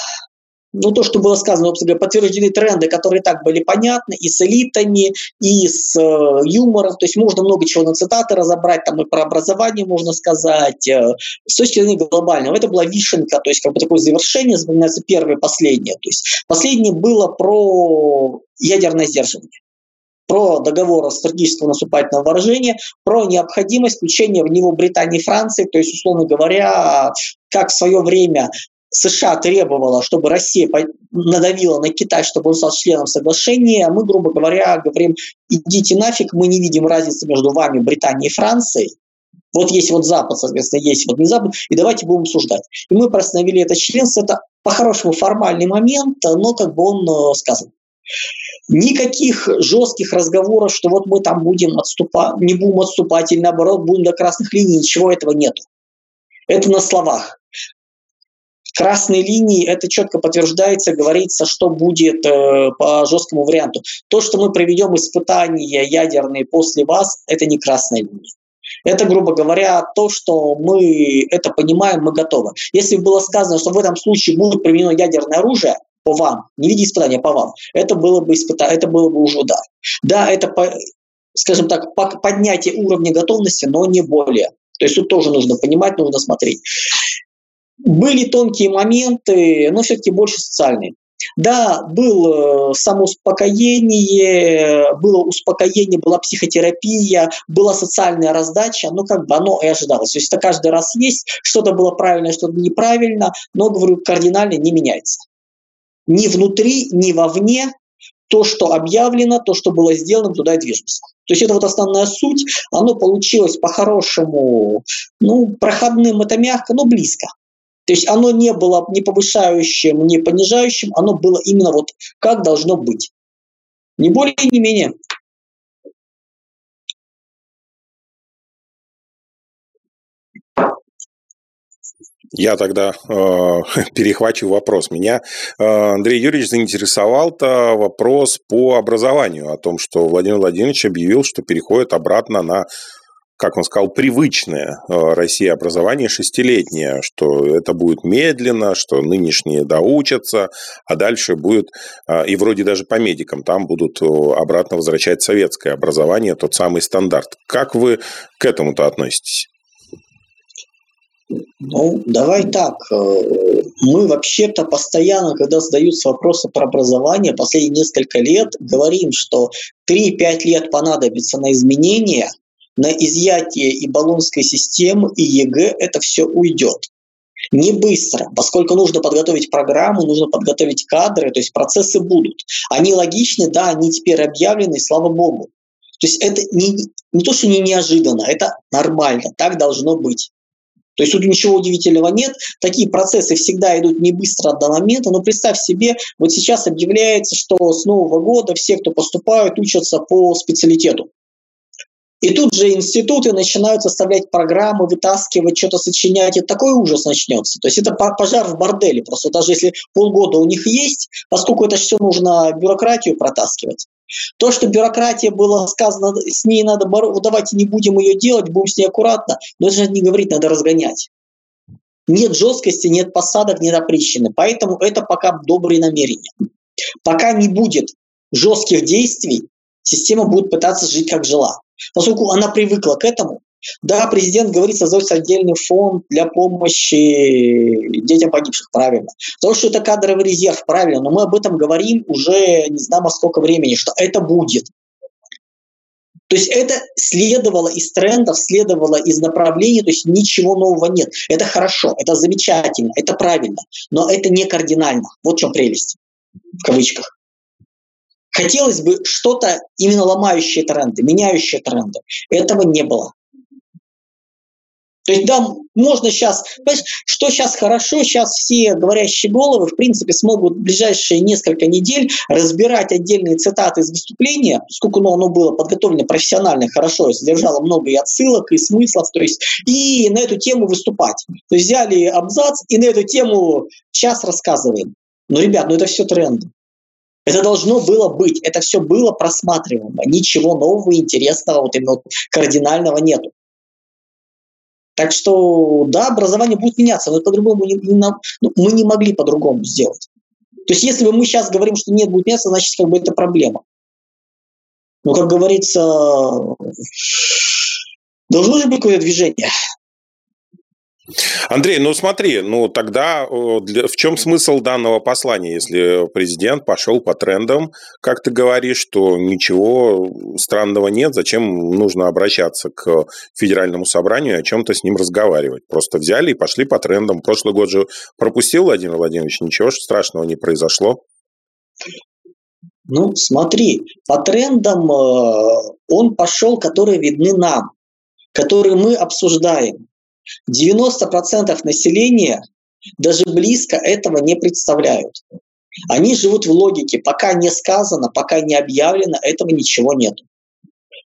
ну, 0.73 0.93
то, 0.93 1.03
что 1.03 1.19
было 1.19 1.35
сказано, 1.35 1.73
подтверждены 1.73 2.51
тренды, 2.51 2.89
которые 2.89 3.23
так 3.23 3.43
были 3.43 3.63
понятны 3.63 4.15
и 4.15 4.29
с 4.29 4.41
элитами, 4.41 5.13
и 5.41 5.69
с 5.69 5.97
э, 5.97 6.41
юмором. 6.45 6.97
То 6.97 7.07
есть 7.07 7.17
можно 7.17 7.43
много 7.43 7.67
чего 7.67 7.85
на 7.85 7.95
цитаты 7.95 8.35
разобрать, 8.35 8.85
там 8.85 9.01
и 9.01 9.05
про 9.05 9.23
образование 9.23 9.85
можно 9.85 10.13
сказать. 10.13 10.87
Э, 10.89 11.15
с 11.47 11.57
точки 11.57 11.81
зрения 11.81 11.97
глобального, 11.97 12.57
это 12.57 12.69
была 12.69 12.85
вишенка, 12.85 13.41
то 13.43 13.51
есть 13.51 13.63
как 13.63 13.73
бы 13.73 13.81
такое 13.81 13.99
завершение, 13.99 14.57
вспоминается 14.57 15.03
первое 15.07 15.37
и 15.37 15.41
последнее. 15.41 15.95
То 15.95 16.09
есть 16.09 16.45
последнее 16.47 16.93
было 16.93 17.29
про 17.29 18.41
ядерное 18.59 19.07
сдерживание 19.07 19.51
про 20.27 20.61
договор 20.61 21.07
о 21.07 21.11
стратегического 21.11 21.69
наступательного 21.69 22.23
вооружения, 22.23 22.77
про 23.03 23.25
необходимость 23.25 23.97
включения 23.97 24.45
в 24.45 24.47
него 24.47 24.71
Британии 24.71 25.19
и 25.19 25.23
Франции, 25.25 25.65
то 25.65 25.79
есть, 25.79 25.93
условно 25.93 26.25
говоря, 26.25 27.13
как 27.51 27.71
в 27.71 27.77
свое 27.77 28.01
время 28.01 28.49
США 28.91 29.37
требовала, 29.37 30.03
чтобы 30.03 30.29
Россия 30.29 30.69
надавила 31.13 31.81
на 31.81 31.91
Китай, 31.91 32.25
чтобы 32.25 32.51
он 32.51 32.55
стал 32.55 32.73
членом 32.73 33.07
соглашения, 33.07 33.89
мы, 33.89 34.05
грубо 34.05 34.33
говоря, 34.33 34.79
говорим, 34.79 35.15
идите 35.49 35.97
нафиг, 35.97 36.33
мы 36.33 36.49
не 36.49 36.59
видим 36.59 36.87
разницы 36.87 37.27
между 37.27 37.53
вами, 37.53 37.79
Британией 37.79 38.31
и 38.31 38.33
Францией, 38.33 38.97
вот 39.53 39.71
есть 39.71 39.91
вот 39.91 40.05
Запад, 40.05 40.39
соответственно, 40.39 40.81
есть 40.81 41.07
вот 41.09 41.19
не 41.19 41.25
Запад, 41.25 41.53
и 41.69 41.77
давайте 41.77 42.07
будем 42.07 42.23
обсуждать. 42.23 42.63
И 42.89 42.95
мы 42.95 43.11
простановили 43.11 43.63
это 43.63 43.75
членство, 43.75 44.23
это 44.23 44.41
по-хорошему 44.63 45.13
формальный 45.13 45.67
момент, 45.67 46.19
но 46.23 46.55
как 46.55 46.75
бы 46.75 46.83
он 46.85 47.09
э, 47.09 47.35
сказан. 47.35 47.73
Никаких 48.69 49.49
жестких 49.59 50.13
разговоров, 50.13 50.73
что 50.73 50.89
вот 50.89 51.07
мы 51.07 51.21
там 51.21 51.43
будем 51.43 51.79
отступать, 51.79 52.37
не 52.41 52.55
будем 52.55 52.81
отступать 52.81 53.33
или 53.33 53.41
наоборот 53.41 53.83
будем 53.85 54.05
до 54.05 54.13
красных 54.13 54.53
линий, 54.53 54.79
ничего 54.79 55.13
этого 55.13 55.33
нет. 55.33 55.55
Это 56.47 56.71
на 56.71 56.81
словах 56.81 57.41
красной 58.81 59.23
линии 59.23 59.67
это 59.67 59.89
четко 59.89 60.19
подтверждается, 60.19 60.97
говорится, 60.97 61.45
что 61.45 61.69
будет 61.69 62.25
э, 62.25 62.71
по 62.79 63.05
жесткому 63.05 63.45
варианту. 63.45 63.83
То, 64.09 64.23
что 64.23 64.39
мы 64.39 64.53
проведем 64.53 64.95
испытания 64.95 65.85
ядерные 65.85 66.47
после 66.47 66.87
вас, 66.87 67.23
это 67.27 67.45
не 67.45 67.59
красная 67.59 68.01
линия. 68.01 68.33
Это, 68.85 69.05
грубо 69.05 69.35
говоря, 69.35 69.85
то, 69.95 70.09
что 70.09 70.55
мы 70.55 71.27
это 71.31 71.51
понимаем, 71.51 72.03
мы 72.03 72.13
готовы. 72.13 72.53
Если 72.73 72.97
было 72.97 73.21
сказано, 73.21 73.59
что 73.59 73.71
в 73.71 73.79
этом 73.79 73.97
случае 73.97 74.39
будет 74.39 74.63
применено 74.63 74.93
ядерное 74.93 75.41
оружие, 75.41 75.77
по 76.03 76.15
вам, 76.15 76.47
не 76.57 76.69
в 76.69 76.71
виде 76.71 76.85
испытания, 76.85 77.19
а 77.19 77.21
по 77.21 77.33
вам, 77.33 77.53
это 77.75 77.97
было 77.97 78.21
бы 78.21 78.33
испытание, 78.33 78.77
это 78.79 78.87
было 78.87 79.11
бы 79.11 79.21
уже 79.21 79.41
удар. 79.41 79.61
Да, 80.03 80.31
это, 80.31 80.49
по, 80.49 80.73
скажем 81.35 81.69
так, 81.69 81.95
поднятие 81.95 82.83
уровня 82.83 83.13
готовности, 83.13 83.67
но 83.67 83.85
не 83.85 84.01
более. 84.01 84.53
То 84.79 84.87
есть 84.87 84.95
тут 84.95 85.09
тоже 85.09 85.31
нужно 85.31 85.57
понимать, 85.57 85.99
нужно 85.99 86.19
смотреть. 86.19 86.63
Были 87.85 88.27
тонкие 88.27 88.71
моменты, 88.71 89.71
но 89.73 89.83
все-таки 89.83 90.11
больше 90.11 90.41
социальные. 90.41 90.95
Да, 91.37 91.83
было 91.83 92.71
э, 92.71 92.75
самоуспокоение, 92.75 94.95
было 95.01 95.23
успокоение, 95.23 95.99
была 95.99 96.19
психотерапия, 96.19 97.31
была 97.47 97.75
социальная 97.75 98.33
раздача, 98.33 98.91
ну 98.91 99.05
как 99.05 99.27
бы 99.27 99.35
оно 99.35 99.61
и 99.63 99.67
ожидалось. 99.67 100.13
То 100.13 100.19
есть 100.19 100.33
это 100.33 100.41
каждый 100.41 100.71
раз 100.71 100.95
есть, 100.97 101.27
что-то 101.43 101.73
было 101.73 101.91
правильно, 101.91 102.33
что-то 102.33 102.55
неправильно, 102.55 103.33
но, 103.55 103.71
говорю, 103.71 103.99
кардинально 103.99 104.55
не 104.55 104.73
меняется. 104.73 105.21
Ни 106.07 106.27
внутри, 106.27 106.89
ни 106.91 107.13
вовне 107.13 107.73
то, 108.29 108.45
что 108.45 108.73
объявлено, 108.73 109.41
то, 109.41 109.55
что 109.55 109.73
было 109.73 109.93
сделано, 109.95 110.33
туда 110.33 110.55
и 110.55 110.59
движется. 110.59 111.03
То 111.27 111.35
есть 111.35 111.43
это 111.43 111.55
вот 111.55 111.65
основная 111.65 112.07
суть, 112.07 112.45
оно 112.73 112.95
получилось 112.95 113.57
по-хорошему, 113.57 114.85
ну, 115.21 115.57
проходным 115.61 116.23
это 116.23 116.39
мягко, 116.39 116.75
но 116.75 116.85
близко. 116.85 117.27
То 117.91 117.95
есть 117.95 118.07
оно 118.07 118.31
не 118.31 118.53
было 118.53 118.87
не 118.89 119.01
повышающим, 119.01 120.07
не 120.07 120.19
понижающим, 120.19 120.93
оно 120.95 121.15
было 121.15 121.41
именно 121.45 121.73
вот 121.73 121.89
как 122.21 122.45
должно 122.45 122.77
быть. 122.77 123.11
Не 123.99 124.11
более, 124.11 124.37
не 124.53 124.61
менее. 124.61 124.93
Я 132.33 132.57
тогда 132.57 132.91
э, 132.91 133.13
перехвачу 133.97 134.49
вопрос. 134.49 134.93
Меня 134.93 135.21
э, 135.59 135.65
Андрей 135.65 136.21
Юрьевич 136.21 136.49
заинтересовал-то 136.49 137.75
вопрос 137.77 138.39
по 138.39 138.77
образованию, 138.77 139.53
о 139.53 139.59
том, 139.59 139.79
что 139.79 140.07
Владимир 140.07 140.39
Владимирович 140.39 140.85
объявил, 140.85 141.25
что 141.25 141.43
переходит 141.43 141.93
обратно 141.93 142.43
на 142.43 142.67
как 143.41 143.57
он 143.57 143.65
сказал, 143.65 143.89
привычное 143.89 144.83
э, 144.89 144.95
России 145.15 145.49
образование 145.49 146.11
шестилетнее, 146.11 147.01
что 147.01 147.57
это 147.57 147.73
будет 147.73 148.05
медленно, 148.05 148.75
что 148.75 149.01
нынешние 149.01 149.65
доучатся, 149.65 150.51
а 150.85 150.95
дальше 150.95 151.37
будет, 151.37 151.71
э, 152.07 152.27
и 152.27 152.37
вроде 152.37 152.65
даже 152.65 152.85
по 152.85 152.99
медикам, 152.99 153.43
там 153.43 153.67
будут 153.67 154.03
э, 154.03 154.05
обратно 154.05 154.77
возвращать 154.77 155.23
советское 155.23 155.71
образование, 155.71 156.35
тот 156.35 156.55
самый 156.55 156.83
стандарт. 156.83 157.37
Как 157.47 157.75
вы 157.75 158.01
к 158.39 158.45
этому-то 158.45 158.87
относитесь? 158.87 159.47
Ну, 161.61 162.03
давай 162.07 162.51
так. 162.51 162.75
Мы 162.91 164.09
вообще-то 164.09 164.65
постоянно, 164.65 165.37
когда 165.37 165.61
задаются 165.61 166.09
вопросы 166.09 166.49
про 166.49 166.65
образование, 166.65 167.35
последние 167.35 167.83
несколько 167.83 168.19
лет 168.19 168.49
говорим, 168.59 169.13
что 169.13 169.51
3-5 169.89 170.41
лет 170.45 170.71
понадобится 170.73 171.39
на 171.39 171.53
изменения, 171.53 172.31
на 172.81 172.87
изъятие 172.87 173.71
и 173.73 173.87
Болонской 173.87 174.43
системы, 174.43 175.13
и 175.15 175.23
ЕГЭ 175.23 175.77
это 175.79 176.01
все 176.01 176.25
уйдет. 176.25 176.89
Не 177.53 177.73
быстро, 177.73 178.31
поскольку 178.35 178.75
нужно 178.75 179.01
подготовить 179.01 179.51
программу, 179.51 180.07
нужно 180.07 180.29
подготовить 180.29 180.87
кадры, 180.87 181.31
то 181.31 181.41
есть 181.41 181.53
процессы 181.53 182.01
будут. 182.01 182.43
Они 182.71 182.95
логичны, 182.95 183.51
да, 183.51 183.69
они 183.69 183.91
теперь 183.91 184.23
объявлены, 184.23 184.81
слава 184.81 185.11
богу. 185.11 185.51
То 186.01 186.07
есть 186.07 186.23
это 186.23 186.41
не, 186.53 186.87
не 187.13 187.23
то, 187.23 187.35
что 187.35 187.49
не 187.49 187.61
неожиданно, 187.61 188.23
это 188.23 188.57
нормально, 188.73 189.31
так 189.37 189.59
должно 189.59 189.97
быть. 189.97 190.31
То 190.97 191.03
есть 191.03 191.13
тут 191.13 191.25
ничего 191.25 191.57
удивительного 191.57 192.09
нет. 192.09 192.35
Такие 192.61 192.89
процессы 192.89 193.35
всегда 193.35 193.79
идут 193.79 194.01
не 194.01 194.13
быстро 194.13 194.53
до 194.53 194.69
момента. 194.69 195.11
Но 195.11 195.23
представь 195.23 195.59
себе, 195.59 195.97
вот 196.19 196.33
сейчас 196.33 196.67
объявляется, 196.67 197.37
что 197.37 197.73
с 197.73 197.85
Нового 197.85 198.21
года 198.21 198.55
все, 198.55 198.77
кто 198.77 198.91
поступают, 198.91 199.59
учатся 199.59 199.99
по 199.99 200.35
специалитету. 200.35 201.11
И 202.21 202.35
тут 202.35 202.55
же 202.55 202.71
институты 202.73 203.33
начинают 203.33 203.83
составлять 203.83 204.31
программы, 204.31 204.87
вытаскивать, 204.87 205.57
что-то 205.57 205.79
сочинять, 205.79 206.37
и 206.37 206.43
такой 206.43 206.73
ужас 206.73 207.07
начнется. 207.07 207.59
То 207.61 207.69
есть 207.69 207.79
это 207.79 207.95
пожар 207.95 208.47
в 208.47 208.59
борделе. 208.59 209.03
Просто 209.03 209.31
даже 209.31 209.53
если 209.53 209.73
полгода 209.95 210.39
у 210.39 210.45
них 210.45 210.67
есть, 210.67 211.09
поскольку 211.31 211.65
это 211.65 211.77
все 211.77 211.97
нужно 211.99 212.53
бюрократию 212.53 213.17
протаскивать. 213.17 213.87
То, 214.37 214.51
что 214.51 214.67
бюрократия 214.67 215.31
была 215.31 215.67
сказано, 215.69 216.15
с 216.21 216.45
ней 216.45 216.63
надо 216.63 216.87
бороться, 216.87 217.23
давайте 217.23 217.57
не 217.57 217.65
будем 217.65 217.99
ее 217.99 218.15
делать, 218.19 218.51
будем 218.51 218.67
с 218.67 218.77
ней 218.77 218.87
аккуратно, 218.87 219.39
но 219.59 219.69
это 219.69 219.77
же 219.77 219.91
не 219.91 220.03
говорить, 220.03 220.31
надо 220.31 220.49
разгонять. 220.49 221.09
Нет 222.07 222.35
жесткости, 222.37 222.89
нет 222.89 223.15
посадок, 223.15 223.61
нет 223.61 223.75
опрещины. 223.75 224.31
Поэтому 224.35 224.77
это 224.79 225.03
пока 225.03 225.39
добрые 225.47 225.81
намерения. 225.81 226.33
Пока 227.03 227.33
не 227.33 227.49
будет 227.49 227.95
жестких 228.33 228.85
действий, 228.85 229.49
система 229.83 230.25
будет 230.25 230.51
пытаться 230.51 230.87
жить 230.87 231.09
как 231.09 231.25
жила 231.25 231.61
поскольку 231.95 232.31
она 232.31 232.49
привыкла 232.49 232.95
к 232.95 233.05
этому. 233.05 233.41
Да, 233.83 234.07
президент 234.07 234.51
говорит 234.53 234.77
создать 234.77 235.11
отдельный 235.13 235.55
фонд 235.55 236.05
для 236.09 236.27
помощи 236.27 238.01
детям 238.01 238.31
погибших, 238.31 238.71
правильно. 238.71 239.09
То, 239.41 239.53
что 239.53 239.69
это 239.69 239.81
кадровый 239.81 240.25
резерв, 240.25 240.65
правильно, 240.65 241.03
но 241.03 241.11
мы 241.11 241.23
об 241.23 241.35
этом 241.35 241.59
говорим 241.59 242.05
уже 242.07 242.69
не 242.69 242.79
знаю, 242.79 243.09
сколько 243.11 243.41
времени, 243.41 243.75
что 243.75 243.93
это 243.97 244.21
будет. 244.21 244.67
То 246.29 246.37
есть 246.37 246.49
это 246.49 246.75
следовало 246.95 247.69
из 247.69 247.93
трендов, 247.93 248.39
следовало 248.39 248.97
из 248.97 249.19
направлений, 249.19 249.83
то 249.83 249.91
есть 249.91 250.07
ничего 250.07 250.55
нового 250.55 250.87
нет. 250.87 251.11
Это 251.29 251.45
хорошо, 251.45 251.95
это 251.99 252.15
замечательно, 252.15 252.93
это 252.95 253.15
правильно, 253.15 253.61
но 253.91 254.09
это 254.09 254.31
не 254.31 254.45
кардинально. 254.45 255.09
Вот 255.25 255.37
в 255.37 255.41
чем 255.41 255.53
прелесть, 255.53 255.97
в 256.33 256.63
кавычках. 256.65 257.19
Хотелось 258.33 258.81
бы 258.81 258.99
что-то 259.05 259.61
именно 259.77 260.05
ломающее 260.05 260.65
тренды, 260.65 261.03
меняющее 261.03 261.61
тренды. 261.61 262.01
Этого 262.31 262.63
не 262.63 262.83
было. 262.85 263.13
То 265.11 265.13
есть, 265.13 265.27
да, 265.27 265.45
можно 265.75 266.11
сейчас, 266.11 266.45
что 267.07 267.31
сейчас 267.31 267.57
хорошо, 267.57 268.03
сейчас 268.05 268.33
все 268.35 268.75
говорящие 268.75 269.33
головы, 269.33 269.67
в 269.67 269.75
принципе, 269.75 270.13
смогут 270.13 270.55
в 270.55 270.61
ближайшие 270.61 271.21
несколько 271.21 271.67
недель 271.67 272.11
разбирать 272.29 272.93
отдельные 272.93 273.37
цитаты 273.37 273.81
из 273.81 273.91
выступления, 273.91 274.61
сколько 274.69 275.01
ну, 275.01 275.15
оно 275.15 275.29
было 275.29 275.53
подготовлено 275.53 276.05
профессионально, 276.05 276.69
хорошо, 276.69 277.13
содержало 277.13 277.61
много 277.61 277.91
и 277.91 277.97
отсылок, 277.97 278.53
и 278.53 278.59
смыслов, 278.59 279.11
то 279.13 279.21
есть, 279.21 279.43
и 279.67 280.09
на 280.11 280.21
эту 280.21 280.37
тему 280.37 280.69
выступать. 280.69 281.25
То 281.49 281.57
есть 281.57 281.67
взяли 281.67 282.05
абзац 282.05 282.61
и 282.69 282.79
на 282.79 282.85
эту 282.85 283.03
тему 283.03 283.69
час 283.91 284.23
рассказываем. 284.23 284.95
Но, 285.29 285.41
ребят, 285.41 285.67
ну 285.69 285.75
это 285.75 285.87
все 285.87 286.05
тренды. 286.05 286.51
Это 287.31 287.43
должно 287.43 287.79
было 287.81 288.09
быть, 288.09 288.41
это 288.41 288.61
все 288.61 288.81
было 288.81 289.13
просматриваемо. 289.13 290.03
Ничего 290.05 290.57
нового, 290.57 290.93
интересного, 290.93 291.63
вот 291.63 291.77
именно 291.77 291.97
кардинального 292.31 292.99
нету. 292.99 293.31
Так 294.97 295.13
что, 295.13 295.85
да, 295.87 296.09
образование 296.09 296.59
будет 296.59 296.77
меняться, 296.77 297.13
но 297.13 297.21
по-другому 297.21 297.67
не, 297.67 297.75
не, 297.75 297.95
ну, 298.41 298.53
мы 298.57 298.73
не 298.73 298.83
могли 298.83 299.13
по-другому 299.13 299.63
сделать. 299.65 300.09
То 300.67 300.75
есть, 300.75 300.83
если 300.83 301.05
бы 301.05 301.13
мы 301.13 301.25
сейчас 301.25 301.51
говорим, 301.51 301.77
что 301.77 301.93
нет, 301.93 302.11
будет 302.11 302.27
меняться, 302.27 302.49
значит, 302.49 302.75
как 302.77 302.89
бы 302.89 302.99
это 302.99 303.13
проблема. 303.13 303.63
Но, 305.05 305.15
как 305.15 305.29
говорится, 305.29 305.81
должно 308.29 308.59
же 308.59 308.67
быть 308.67 308.79
какое-то 308.79 309.03
движение. 309.03 309.49
Андрей, 311.49 311.79
ну 311.79 311.95
смотри, 311.95 312.41
ну 312.43 312.69
тогда 312.69 313.27
для, 313.63 313.87
в 313.87 313.97
чем 313.97 314.17
смысл 314.17 314.61
данного 314.61 315.01
послания, 315.01 315.55
если 315.55 316.07
президент 316.13 316.65
пошел 316.65 317.01
по 317.01 317.15
трендам, 317.15 317.73
как 318.01 318.23
ты 318.23 318.31
говоришь, 318.31 318.79
что 318.79 319.17
ничего 319.17 320.09
странного 320.37 320.89
нет, 320.89 321.15
зачем 321.15 321.71
нужно 321.71 322.09
обращаться 322.09 322.71
к 322.71 323.07
федеральному 323.35 323.85
собранию 323.85 324.37
и 324.37 324.41
о 324.41 324.43
чем-то 324.43 324.75
с 324.75 324.85
ним 324.85 324.97
разговаривать? 324.97 325.67
Просто 325.69 325.99
взяли 325.99 326.33
и 326.33 326.35
пошли 326.35 326.65
по 326.65 326.79
трендам. 326.79 327.21
Прошлый 327.21 327.55
год 327.55 327.71
же 327.71 327.87
пропустил 328.17 328.65
Владимир 328.65 328.97
Владимирович, 328.97 329.41
ничего 329.41 329.71
страшного 329.71 330.25
не 330.25 330.37
произошло. 330.37 331.03
Ну, 332.93 333.15
смотри, 333.15 333.83
по 334.09 334.21
трендам 334.21 334.91
э, 334.91 335.55
он 335.89 336.17
пошел, 336.17 336.59
которые 336.59 336.99
видны 336.99 337.33
нам, 337.37 337.71
которые 338.33 338.75
мы 338.75 338.95
обсуждаем. 338.95 339.87
90% 340.51 341.59
населения 341.65 342.43
даже 342.99 343.25
близко 343.25 343.77
этого 343.77 344.19
не 344.19 344.37
представляют. 344.37 345.23
Они 345.89 346.17
живут 346.17 346.47
в 346.47 346.51
логике, 346.51 346.99
пока 346.99 347.35
не 347.35 347.51
сказано, 347.51 348.11
пока 348.11 348.41
не 348.41 348.55
объявлено, 348.55 349.19
этого 349.23 349.51
ничего 349.51 349.95
нет. 349.95 350.15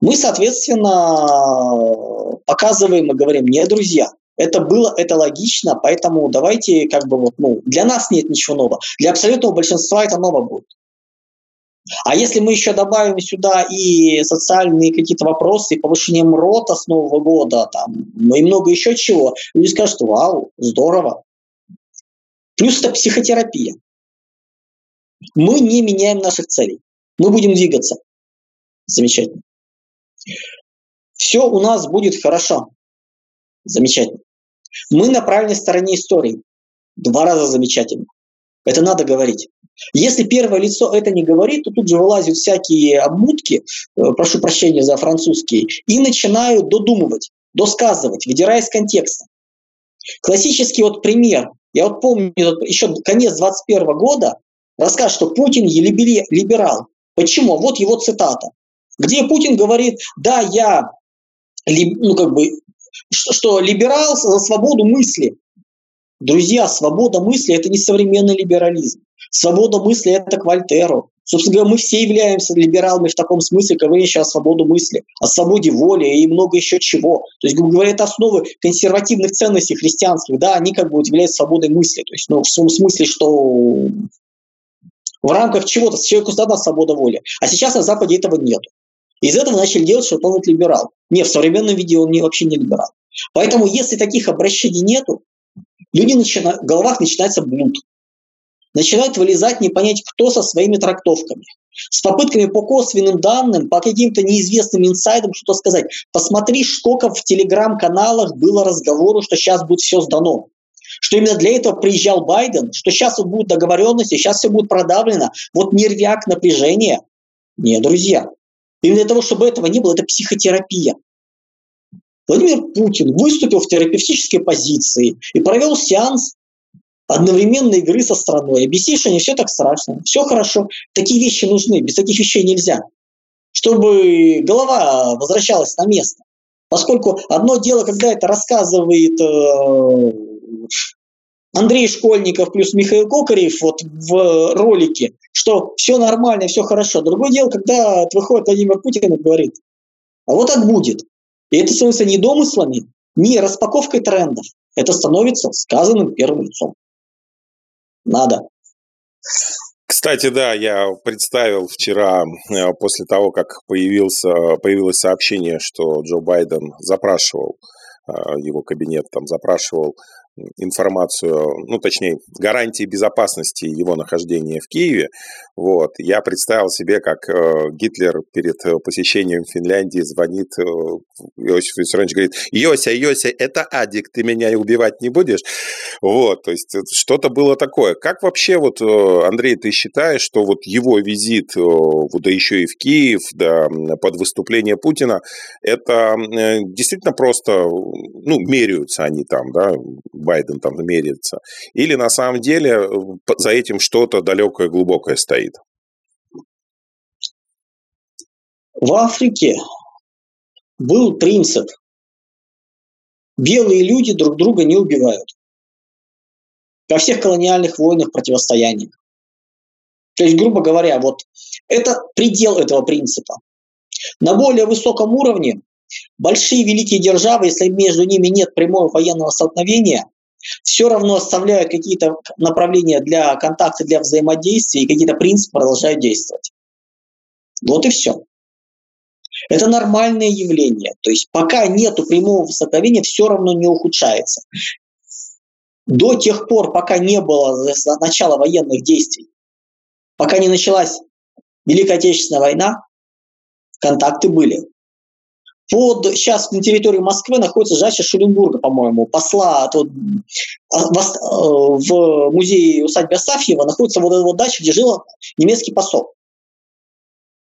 Мы, 0.01 0.16
соответственно, 0.16 2.38
показываем 2.46 3.12
и 3.12 3.16
говорим, 3.16 3.48
нет, 3.48 3.70
друзья, 3.70 4.12
это 4.38 4.62
было, 4.62 4.94
это 4.98 5.16
логично, 5.16 5.75
поэтому 5.75 6.30
давайте 6.30 6.88
как 6.90 7.08
бы 7.08 7.18
вот, 7.18 7.34
ну, 7.38 7.62
для 7.66 7.86
нас 7.86 8.12
нет 8.12 8.30
ничего 8.30 8.56
нового. 8.56 8.80
Для 8.98 9.12
абсолютного 9.12 9.54
большинства 9.54 10.04
это 10.04 10.18
ново 10.18 10.42
будет. 10.42 10.66
А 12.06 12.16
если 12.16 12.40
мы 12.40 12.52
еще 12.52 12.74
добавим 12.74 13.20
сюда 13.20 13.64
и 13.64 14.24
социальные 14.24 14.94
какие-то 14.94 15.26
вопросы, 15.26 15.76
и 15.76 15.80
повышение 15.80 16.24
МРОТа 16.24 16.76
с 16.76 16.88
Нового 16.88 17.20
года, 17.20 17.68
там, 17.72 18.12
ну 18.16 18.36
и 18.36 18.44
много 18.44 18.70
еще 18.70 18.96
чего, 18.96 19.36
люди 19.54 19.70
скажут, 19.70 20.02
вау, 20.02 20.52
здорово. 20.58 21.24
Плюс 22.56 22.80
это 22.80 22.92
психотерапия. 22.92 23.76
Мы 25.36 25.60
не 25.60 25.82
меняем 25.82 26.20
наших 26.20 26.48
целей. 26.48 26.80
Мы 27.18 27.30
будем 27.32 27.54
двигаться. 27.54 27.98
Замечательно. 28.86 29.42
Все 31.14 31.48
у 31.48 31.60
нас 31.60 31.88
будет 31.88 32.22
хорошо. 32.22 32.70
Замечательно. 33.64 34.20
Мы 34.90 35.10
на 35.10 35.22
правильной 35.22 35.56
стороне 35.56 35.96
истории. 35.96 36.42
Два 36.96 37.26
раза 37.26 37.48
замечательно. 37.48 38.06
Это 38.65 38.82
надо 38.82 39.03
говорить. 39.03 39.48
Если 39.94 40.24
первое 40.24 40.60
лицо 40.60 40.94
это 40.94 41.12
не 41.12 41.24
говорит, 41.24 41.63
то 41.63 41.72
тут 41.72 41.89
же 41.89 41.98
вылазят 41.98 42.36
всякие 42.36 43.00
обмутки, 43.00 43.63
э, 43.96 44.01
прошу 44.15 44.39
прощения 44.39 44.84
за 44.84 44.98
французские, 44.98 45.68
и 45.88 46.00
начинают 46.00 46.68
додумывать, 46.70 47.32
досказывать, 47.53 48.25
выдирая 48.25 48.60
из 48.60 48.70
контекста. 48.70 49.25
Классический 50.22 50.84
вот 50.84 51.01
пример. 51.01 51.51
Я 51.74 51.88
вот 51.88 52.01
помню 52.01 52.34
еще 52.36 52.94
конец 53.03 53.38
21 53.38 53.98
года, 53.98 54.36
рассказ, 54.77 55.13
что 55.13 55.32
Путин 55.32 55.65
либерал. 55.65 56.88
Почему? 57.15 57.58
Вот 57.58 57.80
его 57.80 57.96
цитата. 57.96 58.50
Где 59.00 59.24
Путин 59.24 59.56
говорит, 59.56 60.00
да, 60.18 60.41
я 60.41 60.91
ну, 61.65 62.15
как 62.15 62.34
бы, 62.34 62.60
что 63.10 63.60
либерал 63.60 64.15
за 64.15 64.39
свободу 64.39 64.86
мысли. 64.86 65.38
Друзья, 66.22 66.68
свобода 66.68 67.20
мысли– 67.20 67.56
это 67.56 67.68
не 67.70 67.80
современный 67.80 68.38
либерализм. 68.38 69.01
Свобода 69.32 69.80
мысли– 69.80 70.12
это 70.13 70.38
к 70.38 70.46
Вольтеру. 70.46 71.10
Собственно 71.24 71.56
говоря, 71.56 71.72
мы 71.72 71.78
все 71.78 72.04
являемся 72.04 72.54
либералами 72.54 73.08
в 73.08 73.16
таком 73.16 73.42
смысле, 73.42 73.78
говорящие 73.78 74.22
о 74.22 74.25
свободе 74.25 74.63
мысли, 74.63 75.04
о 75.20 75.25
свободе 75.25 75.72
воли 75.72 76.06
и 76.06 76.28
много 76.28 76.58
еще 76.58 76.78
чего. 76.80 77.25
То 77.40 77.48
есть, 77.48 77.56
грубо 77.56 77.72
говоря, 77.72 77.92
это 77.92 78.04
основы 78.04 78.44
консервативных 78.60 79.32
ценностей 79.32 79.75
христианских, 79.75 80.38
да, 80.38 80.54
они 80.54 80.74
как 80.74 80.92
бы 80.92 81.01
являются 81.04 81.38
свободой 81.38 81.70
мысли. 81.70 82.04
То 82.04 82.13
есть, 82.13 82.30
ну, 82.30 82.44
в 82.44 82.56
том 82.56 82.70
смысле, 82.70 83.06
что 83.06 83.88
в 85.24 85.32
рамках 85.32 85.66
чего-то 85.66 85.98
человеку 86.04 86.34
дана 86.34 86.58
свобода 86.58 86.94
воли. 86.94 87.22
А 87.42 87.48
сейчас 87.48 87.74
на 87.74 87.82
Западе 87.82 88.18
этого 88.18 88.40
нет. 88.40 88.62
Из 89.22 89.36
этого 89.36 89.58
начали 89.58 89.86
делать, 89.86 90.06
что 90.06 90.20
он 90.22 90.34
вот 90.34 90.46
либерал. 90.46 90.92
Не, 91.10 91.24
в 91.24 91.28
современном 91.28 91.75
виде 91.75 91.98
он 91.98 92.12
не, 92.12 92.22
вообще 92.22 92.46
не 92.46 92.58
либерал. 92.58 92.92
Поэтому, 93.34 93.66
если 93.66 93.96
таких 93.96 94.28
обращений 94.28 94.82
нету, 94.82 95.24
люди 95.94 96.14
начинают, 96.14 96.62
в 96.62 96.66
головах 96.66 97.00
начинается 97.00 97.42
блуд. 97.42 97.76
Начинают 98.74 99.18
вылезать 99.18 99.60
не 99.60 99.70
понять, 99.70 100.04
кто 100.06 100.30
со 100.30 100.42
своими 100.42 100.78
трактовками. 100.78 101.44
С 101.90 102.02
попытками 102.02 102.46
по 102.46 102.62
косвенным 102.64 103.20
данным, 103.20 103.70
по 103.70 103.80
каким-то 103.80 104.24
неизвестным 104.24 104.86
инсайдам 104.86 105.34
что-то 105.34 105.58
сказать. 105.58 105.86
Посмотри, 106.12 106.64
сколько 106.64 107.14
в 107.14 107.24
телеграм-каналах 107.24 108.36
было 108.36 108.64
разговору, 108.64 109.22
что 109.22 109.36
сейчас 109.36 109.66
будет 109.66 109.80
все 109.80 110.02
сдано. 110.02 110.48
Что 111.00 111.18
именно 111.18 111.36
для 111.36 111.56
этого 111.56 111.76
приезжал 111.76 112.26
Байден, 112.26 112.74
что 112.74 112.92
сейчас 112.92 113.18
вот 113.18 113.28
будут 113.28 113.48
договоренности, 113.48 114.16
сейчас 114.16 114.40
все 114.40 114.50
будет 114.50 114.70
продавлено. 114.70 115.32
Вот 115.54 115.74
нервяк, 115.74 116.28
напряжение. 116.28 117.02
Нет, 117.58 117.82
друзья. 117.82 118.30
Именно 118.82 119.00
для 119.00 119.08
того, 119.08 119.22
чтобы 119.22 119.48
этого 119.48 119.68
не 119.68 119.80
было, 119.80 119.94
это 119.94 120.04
психотерапия. 120.04 120.96
Владимир 122.28 122.62
Путин 122.74 123.16
выступил 123.18 123.60
в 123.60 123.68
терапевтической 123.68 124.40
позиции 124.40 125.18
и 125.34 125.40
провел 125.42 125.75
сеанс 125.75 126.36
одновременной 127.08 127.80
игры 127.80 128.01
со 128.04 128.16
страной. 128.16 128.66
Объяснить, 128.66 129.00
что 129.00 129.10
не 129.10 129.20
все 129.20 129.36
так 129.36 129.50
страшно, 129.50 130.01
все 130.06 130.24
хорошо. 130.24 130.68
Такие 130.94 131.20
вещи 131.20 131.46
нужны, 131.46 131.82
без 131.82 131.96
таких 131.96 132.18
вещей 132.18 132.44
нельзя. 132.44 132.82
Чтобы 133.51 134.42
голова 134.44 135.16
возвращалась 135.16 135.75
на 135.78 135.86
место. 135.86 136.24
Поскольку 136.70 137.20
одно 137.28 137.58
дело, 137.58 137.84
когда 137.84 138.13
это 138.13 138.28
рассказывает 138.28 139.20
э, 139.20 140.13
Андрей 141.54 141.88
Школьников 141.90 142.54
плюс 142.54 142.74
Михаил 142.74 143.10
Кокарев 143.10 143.62
вот 143.62 143.82
в 143.84 144.54
ролике, 144.56 145.13
что 145.34 145.74
все 145.75 145.98
нормально, 145.98 146.48
все 146.48 146.63
хорошо. 146.63 147.01
Другое 147.01 147.30
дело, 147.30 147.50
когда 147.50 148.08
выходит 148.13 148.48
Владимир 148.48 148.80
Путин 148.80 149.13
и 149.13 149.18
говорит, 149.18 149.56
а 150.28 150.34
вот 150.34 150.48
так 150.48 150.66
будет. 150.66 151.04
И 151.51 151.58
это 151.58 151.74
становится 151.74 152.05
не 152.05 152.17
домыслами, 152.17 152.91
не 153.15 153.39
распаковкой 153.39 154.00
трендов. 154.00 154.46
Это 154.75 154.93
становится 154.93 155.51
сказанным 155.51 156.14
первым 156.14 156.44
лицом. 156.44 156.74
Надо. 158.05 158.48
Кстати, 159.85 160.29
да, 160.29 160.53
я 160.53 160.87
представил 161.03 161.68
вчера, 161.68 162.24
э, 162.24 162.74
после 162.79 163.05
того, 163.05 163.31
как 163.31 163.48
появился, 163.68 164.55
появилось 164.64 165.00
сообщение, 165.00 165.59
что 165.59 166.01
Джо 166.01 166.22
Байден 166.22 166.74
запрашивал, 166.79 167.57
э, 168.07 168.11
его 168.40 168.64
кабинет 168.64 169.05
там 169.11 169.27
запрашивал 169.27 169.96
информацию, 170.57 171.65
ну, 171.67 171.77
точнее, 171.79 172.17
гарантии 172.39 172.85
безопасности 172.85 173.65
его 173.65 173.96
нахождения 173.96 174.59
в 174.59 174.67
Киеве, 174.67 175.09
вот, 175.55 175.91
я 175.98 176.22
представил 176.22 176.70
себе, 176.70 177.00
как 177.00 177.29
э, 177.29 177.70
Гитлер 177.74 178.22
перед 178.33 178.55
э, 178.65 178.77
посещением 178.83 179.44
Финляндии 179.44 180.01
звонит 180.01 180.48
э, 180.57 180.63
Иосиф 180.63 181.77
Виссарионович, 181.77 182.13
говорит, 182.13 182.31
Йося, 182.51 182.91
Йося, 182.91 183.29
это 183.37 183.63
Адик, 183.63 184.09
ты 184.11 184.24
меня 184.24 184.57
убивать 184.57 185.01
не 185.01 185.09
будешь? 185.09 185.41
Вот, 186.01 186.44
то 186.44 186.51
есть 186.51 186.75
что-то 186.94 187.29
было 187.29 187.55
такое. 187.55 187.96
Как 187.96 188.24
вообще, 188.24 188.57
вот, 188.57 188.81
Андрей, 188.81 189.55
ты 189.55 189.72
считаешь, 189.72 190.22
что 190.22 190.46
вот 190.46 190.65
его 190.65 190.98
визит, 191.00 191.51
да 191.55 192.31
еще 192.31 192.63
и 192.63 192.65
в 192.65 192.75
Киев, 192.77 193.22
да, 193.33 193.67
под 194.01 194.15
выступление 194.15 194.77
Путина, 194.77 195.20
это 195.61 196.15
действительно 196.65 197.13
просто, 197.13 197.65
ну, 197.65 198.39
меряются 198.39 199.03
они 199.03 199.25
там, 199.25 199.51
да, 199.51 199.74
Байден 200.22 200.60
там 200.60 200.74
меряется, 200.86 201.40
или 201.74 201.96
на 201.96 202.10
самом 202.10 202.42
деле 202.42 202.72
э, 202.72 202.88
за 203.38 203.50
этим 203.50 203.79
что-то 203.79 204.22
далекое, 204.22 204.70
глубокое 204.70 205.16
стоит? 205.16 205.55
В 208.74 208.94
Африке 208.94 209.57
был 210.79 211.18
принцип 211.18 211.68
«белые 213.38 213.84
люди 213.84 214.14
друг 214.14 214.38
друга 214.38 214.64
не 214.64 214.75
убивают» 214.75 215.29
во 216.90 216.98
всех 216.98 217.22
колониальных 217.22 217.79
войнах, 217.79 218.12
противостояниях. 218.12 218.92
То 220.16 220.25
есть, 220.25 220.36
грубо 220.36 220.62
говоря, 220.62 221.00
вот 221.00 221.22
это 221.68 222.01
предел 222.16 222.57
этого 222.57 222.81
принципа. 222.81 223.38
На 224.20 224.36
более 224.36 224.66
высоком 224.66 225.14
уровне 225.16 225.62
большие 226.22 226.64
великие 226.64 227.00
державы, 227.00 227.48
если 227.48 227.68
между 227.68 228.03
ними 228.03 228.27
нет 228.27 228.53
прямого 228.53 228.90
военного 228.90 229.31
столкновения, 229.31 230.05
все 230.64 230.88
равно 230.88 231.16
оставляют 231.16 231.72
какие-то 231.72 232.18
направления 232.38 233.00
для 233.00 233.36
контакта, 233.36 233.84
для 233.86 234.00
взаимодействия, 234.00 234.84
и 234.84 234.88
какие-то 234.88 235.16
принципы 235.16 235.53
продолжают 235.53 236.00
действовать. 236.00 236.51
Вот 237.66 237.86
и 237.86 237.90
все. 237.90 238.24
Это 239.50 239.68
нормальное 239.68 240.29
явление. 240.29 240.94
То 241.01 241.10
есть 241.10 241.29
пока 241.31 241.66
нет 241.68 241.96
прямого 242.07 242.46
столкновения, 242.48 243.01
все 243.01 243.27
равно 243.27 243.53
не 243.53 243.68
ухудшается. 243.68 244.42
До 245.88 246.14
тех 246.14 246.48
пор, 246.48 246.72
пока 246.72 247.00
не 247.00 247.20
было 247.22 247.68
начала 248.00 248.38
военных 248.38 248.84
действий, 248.84 249.29
пока 250.18 250.38
не 250.38 250.48
началась 250.48 251.00
Великая 251.66 251.96
Отечественная 251.96 252.42
война, 252.42 252.86
контакты 253.79 254.29
были 254.29 254.71
под, 255.72 256.05
сейчас 256.05 256.51
на 256.51 256.62
территории 256.62 257.00
Москвы 257.00 257.40
находится 257.40 257.77
жача 257.77 258.03
Шуленбурга, 258.03 258.60
по-моему, 258.60 259.05
посла 259.05 259.64
а, 259.64 259.72
в, 259.72 259.79
э, 259.79 259.90
в 260.70 262.31
музее 262.31 262.84
усадьбы 262.84 263.16
Асафьева 263.16 263.64
находится 263.66 264.01
вот 264.01 264.12
эта 264.12 264.22
вот 264.22 264.36
дача, 264.36 264.62
где 264.62 264.74
жил 264.74 265.03
немецкий 265.38 265.72
посол. 265.72 266.12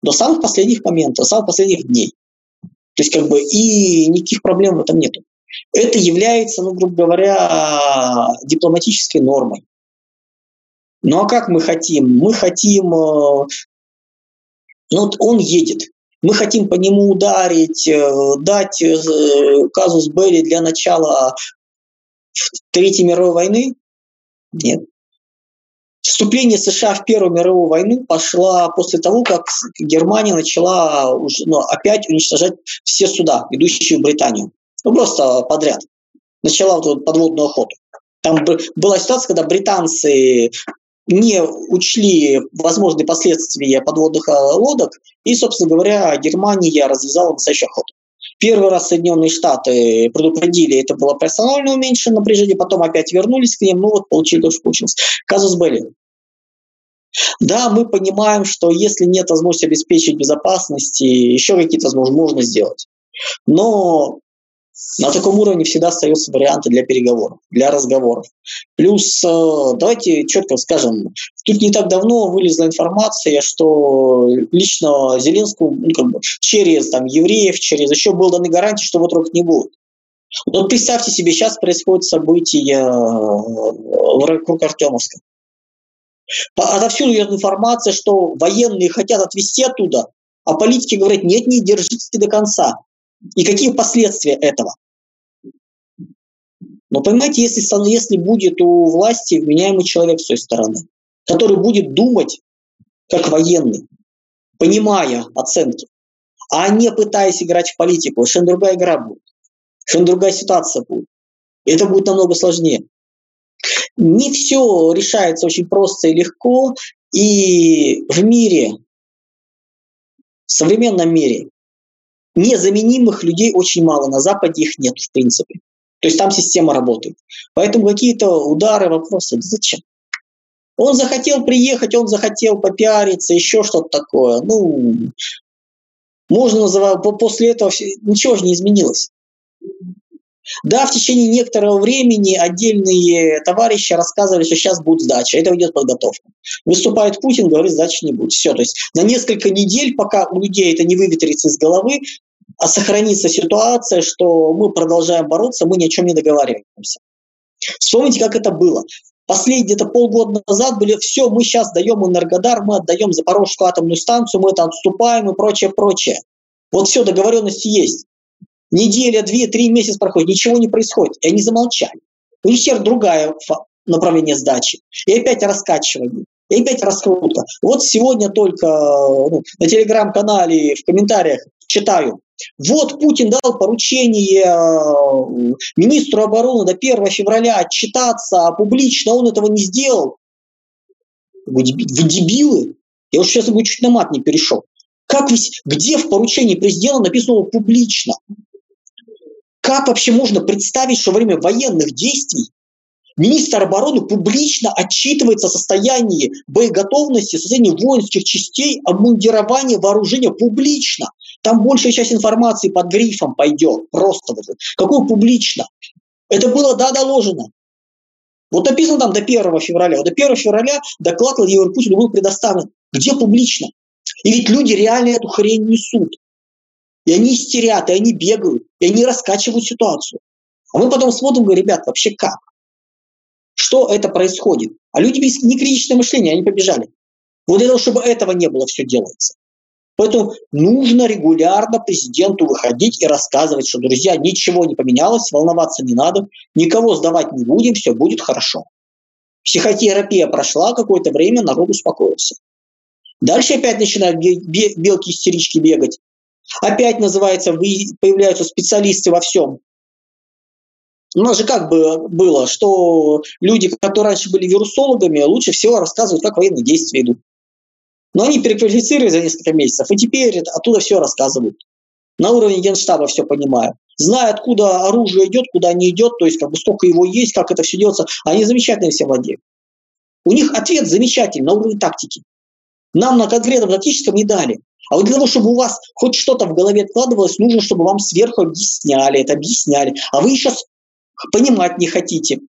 До 0.03 0.11
самых 0.11 0.43
последних 0.43 0.85
моментов, 0.85 1.23
до 1.23 1.29
самых 1.29 1.47
последних 1.47 1.87
дней. 1.87 2.15
То 2.95 3.03
есть 3.03 3.13
как 3.13 3.29
бы 3.29 3.41
и 3.41 4.09
никаких 4.09 4.43
проблем 4.43 4.77
в 4.77 4.81
этом 4.81 4.99
нету. 4.99 5.23
Это 5.73 5.99
является, 5.99 6.63
ну, 6.63 6.73
грубо 6.73 7.05
говоря, 7.05 8.35
дипломатической 8.43 9.21
нормой. 9.21 9.65
Ну 11.03 11.21
а 11.21 11.29
как 11.29 11.49
мы 11.49 11.61
хотим? 11.61 12.19
Мы 12.19 12.35
хотим, 12.35 12.93
э, 12.93 13.47
ну 14.91 15.01
вот 15.01 15.15
он 15.21 15.39
едет, 15.39 15.83
мы 16.27 16.35
хотим 16.35 16.69
по 16.69 16.75
нему 16.75 17.09
ударить, 17.09 17.87
э, 17.87 18.35
дать 18.41 18.83
э, 18.83 19.69
казус 19.73 20.09
Белли 20.09 20.43
для 20.43 20.61
начала 20.61 21.33
Третьей 22.73 23.05
мировой 23.05 23.33
войны? 23.33 23.75
Нет. 24.53 24.81
Вступление 26.03 26.59
США 26.59 26.95
в 26.95 27.05
Первую 27.05 27.33
мировую 27.33 27.69
войну 27.69 28.05
пошло 28.07 28.73
после 28.75 28.99
того, 28.99 29.23
как 29.23 29.47
Германия 29.79 30.35
начала 30.35 31.15
уже, 31.15 31.45
ну, 31.47 31.59
опять 31.61 32.09
уничтожать 32.09 32.55
все 32.83 33.07
суда, 33.07 33.47
идущие 33.53 34.01
в 34.01 34.03
Британию. 34.03 34.51
Ну, 34.83 34.95
просто 34.95 35.43
подряд. 35.43 35.81
Начала 36.43 36.81
вот 36.81 37.05
подводную 37.05 37.47
охоту. 37.47 37.77
Там 38.23 38.45
была 38.75 38.99
ситуация, 38.99 39.29
когда 39.29 39.45
британцы 39.45 40.51
не 41.07 41.43
учли 41.43 42.41
возможные 42.53 43.07
последствия 43.07 43.81
подводных 43.81 44.29
а, 44.29 44.55
лодок, 44.55 44.93
и, 45.25 45.35
собственно 45.35 45.71
говоря, 45.71 46.17
Германия 46.17 46.87
развязала 46.87 47.33
настоящий 47.33 47.67
ход. 47.67 47.85
Первый 48.39 48.71
раз 48.71 48.89
Соединенные 48.89 49.31
Штаты 49.31 50.11
предупредили, 50.13 50.81
это 50.81 50.95
было 50.95 51.19
персонально 51.19 51.75
уменьшено 51.75 52.21
напряжение, 52.21 52.57
потом 52.57 52.83
опять 52.83 53.13
вернулись 53.13 53.57
к 53.57 53.63
ним, 53.63 53.81
ну 53.81 53.89
вот 53.89 54.09
получили 54.09 54.43
то, 54.43 54.51
что 54.51 54.63
получилось. 54.63 54.97
Казус 55.27 55.57
Белли. 55.57 55.93
Да, 57.41 57.71
мы 57.71 57.89
понимаем, 57.89 58.45
что 58.45 58.71
если 58.71 59.05
нет 59.07 59.31
возможности 59.31 59.67
обеспечить 59.67 60.17
безопасность, 60.17 61.01
еще 61.01 61.57
какие-то 61.57 61.87
возможности 61.87 62.17
можно 62.17 62.43
сделать. 62.43 62.87
Но 63.47 64.19
на 64.99 65.11
таком 65.11 65.39
уровне 65.39 65.65
всегда 65.65 65.89
остаются 65.89 66.31
варианты 66.33 66.69
для 66.69 66.85
переговоров, 66.85 67.39
для 67.51 67.71
разговоров. 67.71 68.27
Плюс, 68.77 69.23
э, 69.25 69.73
давайте 69.77 70.27
четко 70.27 70.57
скажем, 70.57 71.15
тут 71.45 71.61
не 71.61 71.71
так 71.71 71.89
давно 71.89 72.29
вылезла 72.29 72.67
информация, 72.67 73.41
что 73.41 74.29
лично 74.53 75.19
Зеленскому 75.19 75.73
ну, 75.73 75.91
как 75.95 76.07
бы, 76.11 76.21
через 76.41 76.91
там, 76.91 77.07
евреев, 77.07 77.59
через 77.59 77.91
еще 77.91 78.13
был 78.13 78.31
даны 78.31 78.49
гарантии, 78.49 78.85
что 78.85 78.99
вот 78.99 79.13
рок 79.13 79.33
не 79.33 79.43
будет. 79.43 79.73
Вот 80.47 80.69
представьте 80.69 81.11
себе, 81.11 81.33
сейчас 81.33 81.57
происходит 81.57 82.05
событие 82.05 82.77
э, 82.77 82.83
вокруг 82.85 84.63
Артемовска. 84.63 85.19
Отовсюду 86.57 87.13
идет 87.13 87.31
информация, 87.31 87.93
что 87.93 88.35
военные 88.35 88.91
хотят 88.91 89.23
отвезти 89.23 89.63
оттуда, 89.63 90.09
а 90.45 90.55
политики 90.55 90.97
говорят, 90.97 91.23
нет, 91.23 91.47
не 91.47 91.61
держитесь 91.61 92.11
до 92.13 92.29
конца. 92.29 92.75
И 93.35 93.45
какие 93.45 93.73
последствия 93.73 94.35
этого? 94.35 94.75
Но 96.91 97.03
понимаете, 97.03 97.43
если, 97.43 97.91
если 97.91 98.17
будет 98.17 98.61
у 98.61 98.87
власти 98.87 99.37
вменяемый 99.37 99.85
человек 99.85 100.21
с 100.21 100.27
той 100.27 100.39
стороны, 100.39 100.87
который 101.27 101.57
будет 101.57 101.95
думать 101.95 102.41
как 103.09 103.29
военный, 103.29 103.87
понимая 104.59 105.27
оценки, 105.35 105.89
а 106.51 106.69
не 106.69 106.93
пытаясь 106.93 107.43
играть 107.43 107.71
в 107.71 107.77
политику, 107.77 108.25
совершенно 108.25 108.47
другая 108.47 108.77
игра 108.77 108.99
будет, 108.99 109.23
совершенно 109.79 110.07
другая 110.07 110.33
ситуация 110.33 110.85
будет. 110.89 111.07
И 111.65 111.73
это 111.73 111.87
будет 111.87 112.07
намного 112.07 112.35
сложнее. 112.35 112.85
Не 113.97 114.33
все 114.33 114.93
решается 114.93 115.47
очень 115.47 115.69
просто 115.69 116.09
и 116.09 116.15
легко, 116.15 116.75
и 117.13 118.05
в 118.09 118.23
мире, 118.23 118.75
в 120.47 120.53
современном 120.53 121.13
мире, 121.13 121.49
незаменимых 122.37 123.25
людей 123.25 123.53
очень 123.53 123.85
мало, 123.85 124.09
на 124.09 124.21
Западе 124.21 124.63
их 124.63 124.79
нет 124.79 124.95
в 124.99 125.11
принципе. 125.13 125.61
То 126.01 126.09
есть 126.09 126.19
там 126.19 126.31
система 126.31 126.75
работает. 126.75 127.17
Поэтому 127.55 127.87
какие-то 127.87 128.31
удары, 128.45 128.89
вопросы, 128.89 129.39
зачем? 129.41 129.81
Он 130.77 130.95
захотел 130.95 131.45
приехать, 131.45 131.95
он 131.95 132.07
захотел 132.07 132.59
попиариться, 132.59 133.33
еще 133.33 133.63
что-то 133.63 133.89
такое. 133.89 134.43
Ну, 134.43 135.11
можно 136.29 136.61
называть, 136.61 136.99
после 137.19 137.51
этого 137.51 137.71
ничего 138.03 138.37
же 138.37 138.45
не 138.45 138.53
изменилось. 138.53 139.11
Да, 140.63 140.87
в 140.87 140.93
течение 140.93 141.27
некоторого 141.29 141.81
времени 141.81 142.35
отдельные 142.35 143.41
товарищи 143.41 143.93
рассказывали, 143.95 144.45
что 144.45 144.55
сейчас 144.55 144.81
будет 144.81 145.01
сдача, 145.01 145.39
это 145.39 145.55
идет 145.57 145.73
подготовка. 145.73 146.29
Выступает 146.65 147.21
Путин, 147.21 147.49
говорит, 147.49 147.73
сдачи 147.73 148.05
не 148.05 148.13
будет. 148.13 148.33
Все, 148.33 148.53
то 148.53 148.61
есть 148.61 148.77
на 148.95 149.03
несколько 149.03 149.51
недель, 149.51 149.95
пока 149.97 150.29
у 150.29 150.41
людей 150.41 150.73
это 150.73 150.85
не 150.85 150.95
выветрится 150.95 151.49
из 151.49 151.59
головы, 151.59 152.01
а 152.59 152.69
сохранится 152.69 153.29
ситуация, 153.29 154.03
что 154.03 154.53
мы 154.53 154.73
продолжаем 154.73 155.29
бороться, 155.29 155.67
мы 155.67 155.77
ни 155.77 155.87
о 155.87 155.89
чем 155.89 156.07
не 156.07 156.15
договариваемся. 156.15 157.01
Вспомните, 157.81 158.21
как 158.21 158.37
это 158.37 158.51
было. 158.51 158.85
Последние 159.27 159.65
где-то 159.65 159.87
полгода 159.87 160.41
назад 160.47 160.79
были, 160.79 160.97
все, 160.99 161.29
мы 161.29 161.43
сейчас 161.43 161.73
даем 161.73 162.07
Энергодар, 162.07 162.63
мы 162.63 162.77
отдаем 162.77 163.13
Запорожскую 163.13 163.69
атомную 163.69 163.97
станцию, 163.97 164.41
мы 164.41 164.51
это 164.51 164.65
отступаем 164.65 165.29
и 165.29 165.35
прочее, 165.35 165.71
прочее. 165.71 166.21
Вот 166.71 166.89
все, 166.89 167.03
договоренности 167.03 167.67
есть. 167.67 168.07
Неделя, 168.71 169.23
две, 169.23 169.49
три 169.49 169.69
месяца 169.71 169.99
проходит, 169.99 170.29
ничего 170.29 170.59
не 170.59 170.69
происходит. 170.69 171.17
И 171.23 171.29
они 171.29 171.43
замолчали. 171.43 172.01
У 172.45 172.49
них 172.49 172.61
теперь 172.61 172.79
другое 172.79 173.35
направление 173.87 174.37
сдачи. 174.37 174.81
И 175.07 175.19
опять 175.19 175.43
раскачивание. 175.43 176.25
И 176.49 176.63
опять 176.63 176.83
раскрутка. 176.83 177.45
Вот 177.63 177.83
сегодня 177.83 178.29
только 178.29 178.67
ну, 178.67 179.43
на 179.59 179.67
телеграм-канале 179.67 180.77
в 180.77 180.85
комментариях 180.85 181.41
читаю. 181.67 182.21
Вот 182.59 183.01
Путин 183.01 183.31
дал 183.31 183.59
поручение 183.59 184.45
э, 184.45 185.55
министру 185.77 186.23
обороны 186.23 186.65
до 186.65 186.73
1 186.73 187.07
февраля 187.07 187.57
отчитаться, 187.57 188.47
а 188.47 188.53
публично 188.53 189.15
он 189.15 189.29
этого 189.29 189.47
не 189.49 189.63
сделал. 189.63 190.17
Вы, 191.47 191.63
дебилы? 191.63 192.75
Я 193.13 193.21
уж 193.21 193.29
сейчас 193.29 193.49
бы 193.49 193.63
чуть 193.65 193.83
на 193.83 193.91
мат 193.91 194.11
не 194.11 194.21
перешел. 194.21 194.65
Как 195.07 195.31
вы, 195.31 195.37
где 195.65 195.97
в 195.97 196.09
поручении 196.09 196.57
президента 196.57 197.05
написано 197.05 197.43
публично? 197.43 198.15
Как 199.61 199.89
вообще 199.89 200.13
можно 200.13 200.41
представить, 200.41 200.99
что 200.99 201.13
во 201.13 201.17
время 201.17 201.39
военных 201.39 201.93
действий 201.93 202.51
министр 203.17 203.63
обороны 203.63 204.03
публично 204.03 204.73
отчитывается 204.73 205.47
о 205.47 205.51
состоянии 205.51 206.33
боеготовности, 206.47 207.37
состоянии 207.37 207.71
воинских 207.71 208.25
частей, 208.25 208.81
обмундирования 208.85 209.79
вооружения 209.79 210.31
публично? 210.31 211.11
Там 211.47 211.63
большая 211.63 211.93
часть 211.93 212.13
информации 212.13 212.71
под 212.71 212.89
грифом 212.89 213.37
пойдет, 213.37 213.89
просто 213.93 214.35
вот. 214.35 214.45
Какое 214.77 215.07
публично? 215.07 215.69
Это 216.29 216.49
было, 216.49 216.75
да, 216.75 216.91
доложено. 216.91 217.51
Вот 218.51 218.69
написано 218.69 218.99
там 218.99 219.13
до 219.13 219.21
1 219.21 219.61
февраля. 219.61 220.03
До 220.03 220.11
1 220.11 220.35
февраля 220.35 220.81
доклад 220.99 221.39
Владимиру 221.39 221.73
Путину 221.73 221.99
был 221.99 222.11
предоставлен. 222.11 222.73
Где 222.93 223.13
публично? 223.15 223.69
И 224.25 224.33
ведь 224.33 224.49
люди 224.49 224.73
реально 224.73 225.11
эту 225.11 225.29
хрень 225.29 225.69
несут. 225.69 226.17
И 227.05 227.13
они 227.13 227.35
истерят, 227.35 227.91
и 227.91 227.93
они 227.93 228.13
бегают, 228.13 228.65
и 228.81 228.87
они 228.87 229.05
раскачивают 229.05 229.65
ситуацию. 229.65 230.19
А 230.75 230.79
мы 230.79 230.91
потом 230.91 231.13
смотрим, 231.13 231.45
говорим, 231.45 231.63
ребят, 231.63 231.87
вообще 231.87 232.11
как? 232.11 232.39
Что 233.55 233.87
это 233.87 234.09
происходит? 234.09 234.73
А 234.91 235.01
люди 235.01 235.21
без 235.21 235.45
некритичного 235.45 235.99
мышления, 235.99 236.33
они 236.33 236.43
побежали. 236.43 236.91
Вот 237.47 237.59
для 237.59 237.69
того, 237.69 237.79
чтобы 237.79 238.01
этого 238.01 238.33
не 238.33 238.49
было, 238.49 238.67
все 238.67 238.85
делается. 238.85 239.37
Поэтому 239.97 240.35
нужно 240.53 241.07
регулярно 241.07 241.81
президенту 241.81 242.47
выходить 242.47 243.03
и 243.03 243.07
рассказывать, 243.07 243.67
что, 243.67 243.79
друзья, 243.79 244.17
ничего 244.17 244.67
не 244.67 244.75
поменялось, 244.75 245.33
волноваться 245.33 245.83
не 245.85 245.95
надо, 245.95 246.29
никого 246.55 246.95
сдавать 246.95 247.33
не 247.33 247.45
будем, 247.45 247.75
все 247.75 247.95
будет 247.95 248.21
хорошо. 248.21 248.65
Психотерапия 249.43 250.27
прошла, 250.27 250.75
какое-то 250.75 251.13
время 251.13 251.43
народ 251.43 251.71
успокоился. 251.71 252.35
Дальше 253.21 253.55
опять 253.55 253.79
начинают 253.79 254.17
белки-истерички 254.19 255.59
бегать. 255.59 255.99
Опять 256.61 257.01
называется, 257.01 257.55
появляются 257.55 258.45
специалисты 258.45 259.11
во 259.11 259.21
всем. 259.21 259.61
У 261.15 261.21
нас 261.21 261.39
же 261.39 261.45
как 261.45 261.71
бы 261.71 262.09
было, 262.09 262.47
что 262.47 263.23
люди, 263.41 263.69
которые 263.81 264.11
раньше 264.11 264.31
были 264.31 264.47
вирусологами, 264.47 265.23
лучше 265.23 265.53
всего 265.53 265.81
рассказывают, 265.81 266.23
как 266.23 266.37
военные 266.37 266.63
действия 266.63 267.01
идут. 267.01 267.19
Но 268.17 268.25
они 268.25 268.41
переквалифицировали 268.41 269.11
за 269.11 269.21
несколько 269.21 269.53
месяцев, 269.53 269.91
и 269.91 269.97
теперь 269.97 270.39
оттуда 270.39 270.81
все 270.81 270.99
рассказывают. 270.99 271.59
На 272.19 272.31
уровне 272.31 272.61
генштаба 272.61 273.07
все 273.09 273.25
понимают. 273.25 273.77
Зная, 273.99 274.31
откуда 274.31 274.87
оружие 274.89 275.27
идет, 275.27 275.45
куда 275.53 275.75
не 275.75 275.91
идет, 275.91 276.13
то 276.19 276.25
есть 276.25 276.41
как 276.41 276.51
бы 276.51 276.57
сколько 276.57 276.87
его 276.87 277.05
есть, 277.05 277.35
как 277.35 277.51
это 277.51 277.63
все 277.63 277.77
делается, 277.77 278.07
они 278.25 278.43
замечательно 278.45 278.91
все 278.91 279.05
владеют. 279.05 279.43
У 280.25 280.33
них 280.33 280.51
ответ 280.55 280.89
замечательный 280.89 281.45
на 281.45 281.53
уровне 281.53 281.79
тактики. 281.79 282.23
Нам 282.95 283.19
на 283.19 283.27
конкретном 283.27 283.69
тактическом 283.69 284.15
не 284.15 284.25
дали. 284.25 284.61
А 284.91 284.97
вот 284.97 285.05
для 285.05 285.17
того, 285.17 285.27
чтобы 285.27 285.51
у 285.51 285.55
вас 285.57 285.79
хоть 285.95 286.15
что-то 286.15 286.47
в 286.47 286.55
голове 286.55 286.85
откладывалось, 286.85 287.39
нужно, 287.39 287.61
чтобы 287.61 287.85
вам 287.85 287.99
сверху 287.99 288.41
объясняли, 288.41 289.21
это 289.21 289.35
объясняли. 289.35 289.95
А 290.13 290.23
вы 290.23 290.31
сейчас 290.31 290.65
понимать 291.33 291.77
не 291.77 291.87
хотите. 291.87 292.41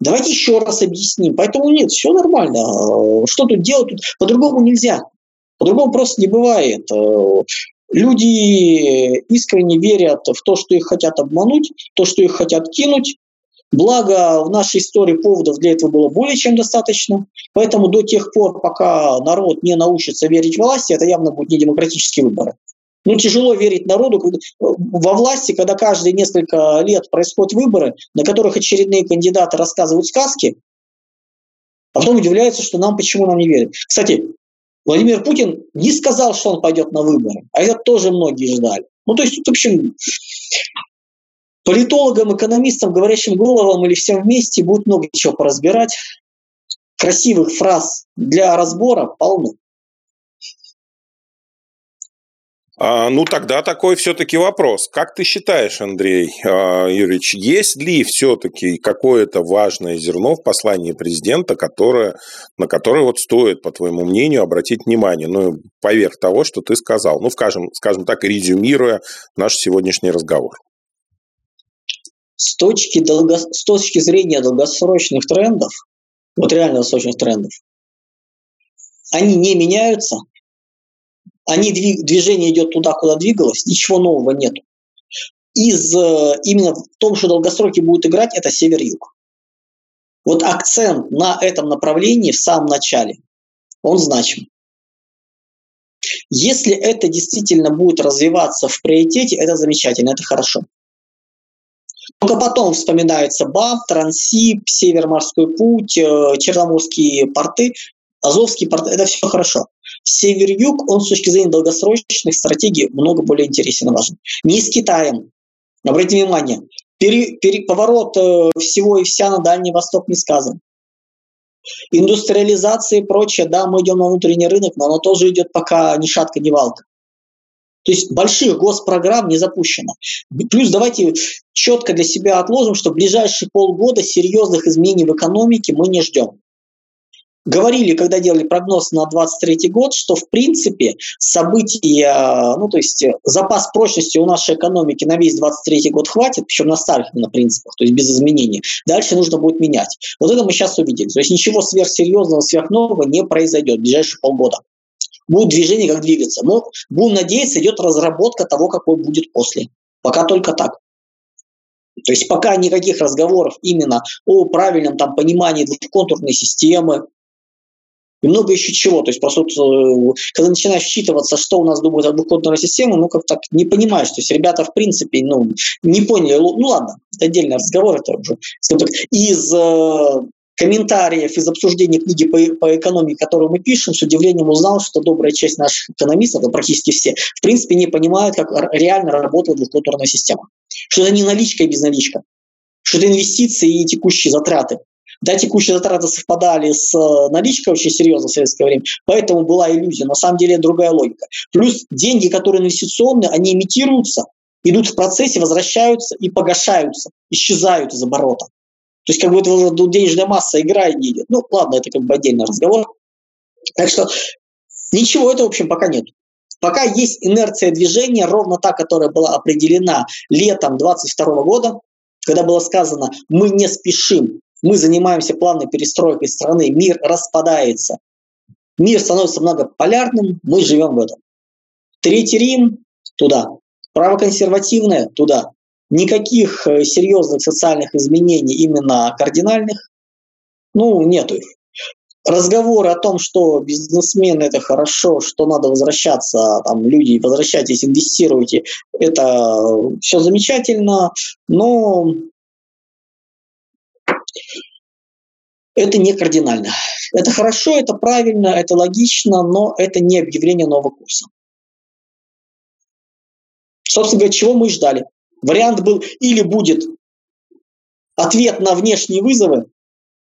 Давайте 0.00 0.30
еще 0.30 0.58
раз 0.58 0.82
объясним. 0.82 1.36
Поэтому 1.36 1.70
нет, 1.70 1.90
все 1.90 2.12
нормально. 2.12 3.26
Что 3.26 3.44
тут 3.44 3.60
делать? 3.60 3.88
Тут 3.90 4.00
по-другому 4.18 4.60
нельзя. 4.60 5.02
По-другому 5.58 5.92
просто 5.92 6.20
не 6.22 6.26
бывает. 6.26 6.88
Люди 7.92 9.18
искренне 9.28 9.78
верят 9.78 10.26
в 10.26 10.42
то, 10.42 10.56
что 10.56 10.74
их 10.74 10.86
хотят 10.86 11.18
обмануть, 11.18 11.72
то, 11.94 12.04
что 12.04 12.22
их 12.22 12.32
хотят 12.32 12.70
кинуть. 12.70 13.16
Благо, 13.72 14.42
в 14.42 14.50
нашей 14.50 14.80
истории 14.80 15.16
поводов 15.16 15.58
для 15.58 15.72
этого 15.72 15.90
было 15.90 16.08
более 16.08 16.36
чем 16.36 16.56
достаточно. 16.56 17.26
Поэтому 17.52 17.88
до 17.88 18.02
тех 18.02 18.32
пор, 18.32 18.60
пока 18.60 19.18
народ 19.20 19.62
не 19.62 19.76
научится 19.76 20.28
верить 20.28 20.58
власти, 20.58 20.92
это 20.92 21.04
явно 21.04 21.30
будет 21.30 21.50
не 21.50 21.58
демократические 21.58 22.26
выборы. 22.26 22.54
Ну, 23.04 23.16
тяжело 23.16 23.54
верить 23.54 23.86
народу 23.86 24.22
во 24.58 25.14
власти, 25.14 25.52
когда 25.52 25.74
каждые 25.74 26.12
несколько 26.12 26.80
лет 26.80 27.10
происходят 27.10 27.54
выборы, 27.54 27.94
на 28.14 28.24
которых 28.24 28.56
очередные 28.56 29.06
кандидаты 29.06 29.56
рассказывают 29.56 30.06
сказки, 30.06 30.58
а 31.92 32.00
потом 32.00 32.16
удивляются, 32.16 32.62
что 32.62 32.78
нам 32.78 32.96
почему 32.96 33.26
нам 33.26 33.38
не 33.38 33.48
верят. 33.48 33.72
Кстати, 33.72 34.34
Владимир 34.84 35.22
Путин 35.22 35.64
не 35.74 35.92
сказал, 35.92 36.34
что 36.34 36.54
он 36.54 36.60
пойдет 36.62 36.92
на 36.92 37.02
выборы, 37.02 37.46
а 37.52 37.62
это 37.62 37.78
тоже 37.84 38.10
многие 38.10 38.54
ждали. 38.54 38.86
Ну, 39.06 39.14
то 39.14 39.22
есть, 39.22 39.38
в 39.44 39.50
общем, 39.50 39.94
политологам, 41.64 42.36
экономистам, 42.36 42.92
говорящим 42.92 43.36
головам 43.36 43.84
или 43.86 43.94
всем 43.94 44.22
вместе 44.22 44.62
будет 44.62 44.86
много 44.86 45.08
чего 45.12 45.32
поразбирать. 45.32 45.96
Красивых 46.96 47.50
фраз 47.52 48.06
для 48.16 48.56
разбора 48.56 49.06
полно. 49.06 49.54
Ну, 52.82 53.26
тогда 53.26 53.60
такой 53.62 53.94
все-таки 53.94 54.38
вопрос. 54.38 54.88
Как 54.88 55.14
ты 55.14 55.22
считаешь, 55.22 55.82
Андрей 55.82 56.30
а, 56.46 56.86
Юрьевич, 56.88 57.34
есть 57.34 57.76
ли 57.76 58.02
все-таки 58.04 58.78
какое-то 58.78 59.42
важное 59.42 59.98
зерно 59.98 60.34
в 60.34 60.42
послании 60.42 60.92
президента, 60.92 61.56
которое, 61.56 62.14
на 62.56 62.66
которое 62.66 63.04
вот 63.04 63.18
стоит, 63.18 63.60
по 63.60 63.70
твоему 63.70 64.06
мнению, 64.06 64.40
обратить 64.40 64.86
внимание, 64.86 65.28
ну, 65.28 65.58
поверх 65.82 66.18
того, 66.18 66.42
что 66.42 66.62
ты 66.62 66.74
сказал, 66.74 67.20
ну, 67.20 67.28
скажем, 67.28 67.68
скажем 67.74 68.06
так, 68.06 68.24
резюмируя 68.24 69.02
наш 69.36 69.56
сегодняшний 69.56 70.10
разговор? 70.10 70.54
С 72.36 72.56
точки, 72.56 73.00
долго, 73.00 73.36
с 73.36 73.62
точки 73.64 73.98
зрения 73.98 74.40
долгосрочных 74.40 75.26
трендов, 75.26 75.72
вот 76.34 76.50
реально 76.50 76.76
долгосрочных 76.76 77.16
трендов, 77.16 77.52
они 79.12 79.36
не 79.36 79.54
меняются, 79.54 80.16
они 81.50 81.72
движение 81.72 82.50
идет 82.50 82.70
туда, 82.70 82.92
куда 82.92 83.16
двигалось, 83.16 83.66
ничего 83.66 83.98
нового 83.98 84.30
нет. 84.30 84.54
Из 85.54 85.94
э, 85.94 86.36
именно 86.44 86.74
в 86.74 86.86
том, 86.98 87.16
что 87.16 87.26
долгосроки 87.26 87.80
будут 87.80 88.06
играть, 88.06 88.30
это 88.34 88.50
север-юг. 88.50 89.14
Вот 90.24 90.42
акцент 90.44 91.10
на 91.10 91.38
этом 91.40 91.68
направлении 91.68 92.30
в 92.30 92.40
самом 92.40 92.66
начале, 92.66 93.18
он 93.82 93.98
значим. 93.98 94.46
Если 96.30 96.72
это 96.72 97.08
действительно 97.08 97.70
будет 97.70 98.00
развиваться 98.00 98.68
в 98.68 98.80
приоритете, 98.80 99.36
это 99.36 99.56
замечательно, 99.56 100.10
это 100.10 100.22
хорошо. 100.22 100.62
Только 102.20 102.36
потом 102.36 102.74
вспоминается 102.74 103.46
БАМ, 103.46 103.80
Трансип, 103.88 104.68
Североморской 104.68 105.48
путь, 105.48 105.98
э, 105.98 106.36
Черноморские 106.38 107.26
порты, 107.26 107.74
Азовские 108.22 108.68
порты. 108.68 108.90
Это 108.90 109.06
все 109.06 109.26
хорошо. 109.26 109.66
Север-юг, 110.02 110.90
он 110.90 111.00
с 111.00 111.08
точки 111.08 111.30
зрения 111.30 111.50
долгосрочных 111.50 112.34
стратегий 112.34 112.88
много 112.88 113.22
более 113.22 113.46
интересен 113.46 113.88
и 113.88 113.92
важен. 113.92 114.16
Не 114.44 114.60
с 114.60 114.68
Китаем. 114.68 115.30
Обратите 115.86 116.24
внимание, 116.24 116.62
пере, 116.98 117.36
пере, 117.38 117.62
поворот 117.62 118.16
э, 118.16 118.50
всего 118.58 118.98
и 118.98 119.04
вся 119.04 119.30
на 119.30 119.38
Дальний 119.38 119.72
Восток 119.72 120.08
не 120.08 120.14
сказан. 120.14 120.60
Индустриализация 121.90 123.00
и 123.00 123.04
прочее, 123.04 123.48
да, 123.48 123.66
мы 123.66 123.80
идем 123.80 123.98
на 123.98 124.08
внутренний 124.08 124.48
рынок, 124.48 124.76
но 124.76 124.86
оно 124.86 124.98
тоже 124.98 125.28
идет 125.28 125.52
пока 125.52 125.96
ни 125.96 126.06
шатка, 126.06 126.40
ни 126.40 126.50
валка. 126.50 126.84
То 127.84 127.92
есть 127.92 128.12
больших 128.12 128.58
госпрограмм 128.58 129.28
не 129.28 129.38
запущено. 129.38 129.94
Плюс 130.50 130.70
давайте 130.70 131.14
четко 131.52 131.94
для 131.94 132.04
себя 132.04 132.38
отложим, 132.38 132.74
что 132.74 132.90
в 132.90 132.94
ближайшие 132.94 133.48
полгода 133.52 134.02
серьезных 134.02 134.66
изменений 134.66 135.06
в 135.06 135.14
экономике 135.14 135.74
мы 135.74 135.88
не 135.88 136.02
ждем 136.02 136.40
говорили, 137.44 137.94
когда 137.94 138.20
делали 138.20 138.44
прогноз 138.44 138.92
на 138.92 139.06
23 139.06 139.68
год, 139.70 139.94
что 139.94 140.14
в 140.14 140.28
принципе 140.28 140.96
события, 141.18 142.56
ну 142.58 142.68
то 142.68 142.76
есть 142.76 143.04
запас 143.24 143.70
прочности 143.72 144.18
у 144.18 144.26
нашей 144.26 144.54
экономики 144.54 145.04
на 145.04 145.16
весь 145.16 145.36
23 145.36 145.90
год 145.90 146.08
хватит, 146.08 146.46
причем 146.46 146.68
на 146.68 146.76
старых 146.76 147.12
на 147.14 147.30
принципах, 147.30 147.74
то 147.76 147.84
есть 147.84 147.94
без 147.94 148.10
изменений. 148.10 148.62
Дальше 148.86 149.16
нужно 149.16 149.38
будет 149.38 149.60
менять. 149.60 149.96
Вот 150.18 150.30
это 150.30 150.44
мы 150.44 150.52
сейчас 150.52 150.78
увидели. 150.78 151.08
То 151.08 151.20
есть 151.20 151.30
ничего 151.30 151.62
сверхсерьезного, 151.62 152.40
сверхнового 152.40 153.04
не 153.04 153.24
произойдет 153.24 153.78
в 153.78 153.82
ближайшие 153.82 154.20
полгода. 154.20 154.58
Будет 155.28 155.50
движение, 155.50 155.88
как 155.88 156.02
двигаться. 156.02 156.44
Но 156.44 156.70
будем 156.88 157.14
надеяться, 157.14 157.60
идет 157.60 157.78
разработка 157.78 158.44
того, 158.44 158.68
какой 158.68 158.96
будет 158.96 159.32
после. 159.32 159.68
Пока 160.02 160.24
только 160.24 160.52
так. 160.52 160.78
То 162.04 162.12
есть 162.12 162.28
пока 162.28 162.56
никаких 162.56 163.00
разговоров 163.00 163.56
именно 163.62 164.02
о 164.26 164.46
правильном 164.46 164.96
там, 164.96 165.14
понимании 165.14 165.64
двухконтурной 165.64 166.32
системы, 166.32 167.06
и 168.22 168.28
много 168.28 168.52
еще 168.52 168.72
чего. 168.72 169.02
То 169.02 169.10
есть, 169.10 169.20
просто 169.20 169.42
э, 169.42 170.12
когда 170.34 170.50
начинаешь 170.50 170.82
считываться, 170.82 171.36
что 171.36 171.58
у 171.58 171.64
нас 171.64 171.80
думают 171.80 172.06
о 172.06 172.12
двухкодной 172.12 172.56
системе, 172.56 172.96
ну, 172.96 173.08
как 173.08 173.24
так 173.26 173.40
не 173.50 173.64
понимаешь. 173.64 174.08
То 174.08 174.18
есть, 174.18 174.30
ребята, 174.30 174.64
в 174.64 174.74
принципе, 174.74 175.22
ну, 175.24 175.52
не 175.82 176.02
поняли. 176.02 176.36
Ну, 176.38 176.66
ладно, 176.66 176.96
это 177.16 177.26
отдельный 177.26 177.56
разговор. 177.56 178.00
Это 178.00 178.12
уже, 178.16 178.36
из 179.10 179.52
э, 179.54 180.22
комментариев, 180.56 181.36
из 181.36 181.48
обсуждения 181.48 181.98
книги 181.98 182.26
по, 182.26 182.38
по 182.56 182.76
экономике, 182.76 183.16
которую 183.24 183.50
мы 183.50 183.60
пишем, 183.60 183.94
с 183.94 184.02
удивлением 184.02 184.50
узнал, 184.50 184.80
что 184.80 185.00
добрая 185.00 185.32
часть 185.32 185.58
наших 185.58 185.90
экономистов, 185.90 186.42
это 186.42 186.50
практически 186.50 186.90
все, 186.90 187.14
в 187.16 187.40
принципе, 187.40 187.74
не 187.74 187.86
понимают, 187.86 188.36
как 188.36 188.50
реально 188.72 189.12
работает 189.12 189.56
двухконтурная 189.56 190.06
система. 190.06 190.48
Что 190.68 191.02
это 191.02 191.12
не 191.12 191.22
наличка 191.22 191.64
и 191.64 191.66
безналичка, 191.66 192.22
что 192.82 192.98
это 192.98 193.06
инвестиции 193.06 193.80
и 193.80 193.84
текущие 193.86 194.30
затраты, 194.30 194.78
да, 195.22 195.36
текущие 195.36 195.76
затраты 195.76 196.08
совпадали 196.08 196.72
с 196.72 196.94
э, 196.94 197.28
наличкой 197.30 197.74
очень 197.74 197.90
серьезно 197.90 198.28
в 198.28 198.32
советское 198.32 198.64
время, 198.64 198.82
поэтому 199.04 199.42
была 199.42 199.70
иллюзия. 199.70 200.06
На 200.06 200.14
самом 200.14 200.38
деле 200.38 200.56
другая 200.58 200.90
логика. 200.90 201.26
Плюс 201.52 201.84
деньги, 201.90 202.28
которые 202.28 202.60
инвестиционные, 202.60 203.28
они 203.30 203.52
имитируются, 203.52 204.24
идут 204.64 204.88
в 204.88 204.94
процессе, 204.94 205.40
возвращаются 205.40 206.16
и 206.16 206.30
погашаются, 206.30 207.10
исчезают 207.30 207.92
из 207.92 208.02
оборота. 208.02 208.46
То 209.04 209.12
есть 209.12 209.20
как 209.20 209.30
бы 209.32 209.40
это 209.40 209.50
уже 209.50 209.70
денежная 209.90 210.26
масса 210.26 210.60
играет 210.60 210.96
не 210.96 211.10
идет. 211.10 211.26
Ну, 211.28 211.42
ладно, 211.50 211.76
это 211.76 211.90
как 211.90 212.02
бы 212.02 212.14
отдельный 212.14 212.44
разговор. 212.44 212.86
Так 213.74 213.88
что 213.88 214.06
ничего 214.92 215.32
этого, 215.32 215.46
в 215.46 215.48
общем, 215.48 215.68
пока 215.68 215.88
нет. 215.88 216.06
Пока 216.60 216.82
есть 216.82 217.18
инерция 217.22 217.70
движения, 217.70 218.26
ровно 218.26 218.58
та, 218.58 218.72
которая 218.72 219.08
была 219.08 219.34
определена 219.34 220.06
летом 220.28 220.76
22 220.76 221.42
года, 221.42 221.80
когда 222.24 222.42
было 222.42 222.60
сказано, 222.60 223.10
мы 223.28 223.48
не 223.50 223.66
спешим 223.66 224.40
мы 224.62 224.76
занимаемся 224.76 225.34
плавной 225.34 225.66
перестройкой 225.66 226.28
страны, 226.28 226.70
мир 226.70 226.98
распадается. 227.02 227.98
Мир 228.78 229.00
становится 229.00 229.40
многополярным, 229.40 230.40
мы 230.42 230.62
живем 230.62 230.94
в 230.94 231.00
этом. 231.00 231.18
Третий 232.00 232.38
Рим– 232.38 232.78
туда. 233.16 233.48
Правоконсервативное– 233.92 235.06
туда. 235.14 235.50
Никаких 235.90 236.66
э, 236.66 236.84
серьезных 236.84 237.42
социальных 237.42 237.94
изменений, 237.94 238.54
именно 238.54 239.14
кардинальных, 239.18 239.90
ну, 240.72 241.02
нету 241.02 241.34
их. 241.34 241.44
Разговоры 242.26 242.90
о 242.90 242.98
том, 242.98 243.18
что 243.18 243.60
бизнесмены 243.60 244.44
это 244.44 244.60
хорошо, 244.60 245.20
что 245.20 245.46
надо 245.46 245.68
возвращаться, 245.68 246.60
там, 246.64 246.84
люди, 246.84 247.18
возвращайтесь, 247.18 247.84
инвестируйте, 247.84 248.62
это 248.92 249.90
все 250.00 250.20
замечательно, 250.20 251.12
но 251.48 252.14
это 255.74 255.98
не 255.98 256.12
кардинально. 256.14 256.70
Это 257.12 257.30
хорошо, 257.30 257.76
это 257.78 257.94
правильно, 257.94 258.48
это 258.48 258.74
логично, 258.74 259.42
но 259.42 259.74
это 259.78 260.00
не 260.00 260.18
объявление 260.18 260.66
нового 260.66 260.90
курса. 260.90 261.26
Собственно 263.88 264.20
говоря, 264.20 264.32
чего 264.32 264.54
мы 264.54 264.68
ждали? 264.68 265.04
Вариант 265.42 265.80
был 265.80 266.02
или 266.20 266.42
будет 266.42 266.84
ответ 268.14 268.60
на 268.60 268.74
внешние 268.74 269.22
вызовы 269.22 269.66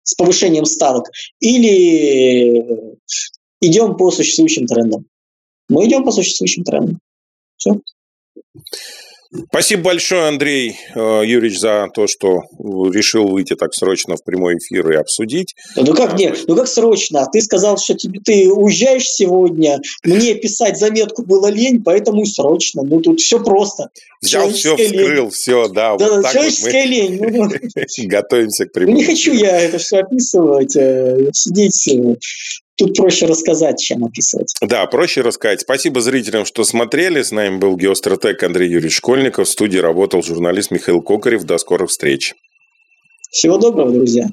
с 0.02 0.14
повышением 0.14 0.66
ставок, 0.66 1.08
или 1.40 2.98
идем 3.60 3.96
по 3.96 4.10
существующим 4.10 4.66
трендам. 4.66 5.06
Мы 5.68 5.86
идем 5.86 6.04
по 6.04 6.12
существующим 6.12 6.64
трендам. 6.64 6.98
Все. 7.56 7.80
Спасибо 9.48 9.82
большое, 9.82 10.28
Андрей 10.28 10.76
э, 10.94 11.22
Юрьевич, 11.24 11.58
за 11.58 11.88
то, 11.92 12.06
что 12.06 12.42
решил 12.58 13.28
выйти 13.28 13.54
так 13.54 13.74
срочно 13.74 14.16
в 14.16 14.24
прямой 14.24 14.56
эфир 14.58 14.90
и 14.92 14.96
обсудить. 14.96 15.54
Ну 15.76 15.94
как 15.94 16.16
нет, 16.18 16.44
ну 16.46 16.56
как 16.56 16.68
срочно? 16.68 17.26
Ты 17.32 17.40
сказал, 17.40 17.78
что 17.78 17.94
тебе, 17.94 18.20
ты 18.24 18.52
уезжаешь 18.52 19.06
сегодня, 19.06 19.80
мне 20.04 20.34
писать 20.34 20.78
заметку 20.78 21.22
было 21.22 21.48
лень, 21.48 21.82
поэтому 21.82 22.24
срочно. 22.26 22.82
Ну 22.82 23.00
тут 23.00 23.20
все 23.20 23.42
просто. 23.42 23.90
Взял 24.22 24.50
все, 24.50 24.76
вскрыл, 24.76 25.24
лень. 25.24 25.30
все, 25.30 25.68
да. 25.68 25.96
Да, 25.96 26.16
вот 26.16 26.30
человеческая 26.30 26.82
вот 26.82 26.90
лень. 26.90 27.20
Ну, 27.20 28.08
готовимся 28.08 28.66
к 28.66 28.72
прямому. 28.72 28.96
Ну, 28.96 29.00
не 29.00 29.04
хочу 29.04 29.32
я 29.32 29.60
это 29.60 29.78
все 29.78 29.98
описывать, 29.98 30.76
э, 30.76 31.30
сидеть 31.32 31.88
э, 31.88 32.16
Тут 32.76 32.96
проще 32.96 33.26
рассказать, 33.26 33.78
чем 33.78 34.04
описывать. 34.04 34.52
Да, 34.60 34.86
проще 34.86 35.20
рассказать. 35.20 35.60
Спасибо 35.60 36.00
зрителям, 36.00 36.44
что 36.44 36.64
смотрели. 36.64 37.22
С 37.22 37.30
нами 37.30 37.58
был 37.58 37.76
геостратег 37.76 38.42
Андрей 38.42 38.68
Юрьевич 38.68 38.96
Школьников. 38.96 39.46
В 39.46 39.50
студии 39.50 39.78
работал 39.78 40.22
журналист 40.22 40.72
Михаил 40.72 41.00
Кокарев. 41.00 41.44
До 41.44 41.58
скорых 41.58 41.90
встреч. 41.90 42.34
Всего 43.30 43.58
доброго, 43.58 43.92
друзья. 43.92 44.26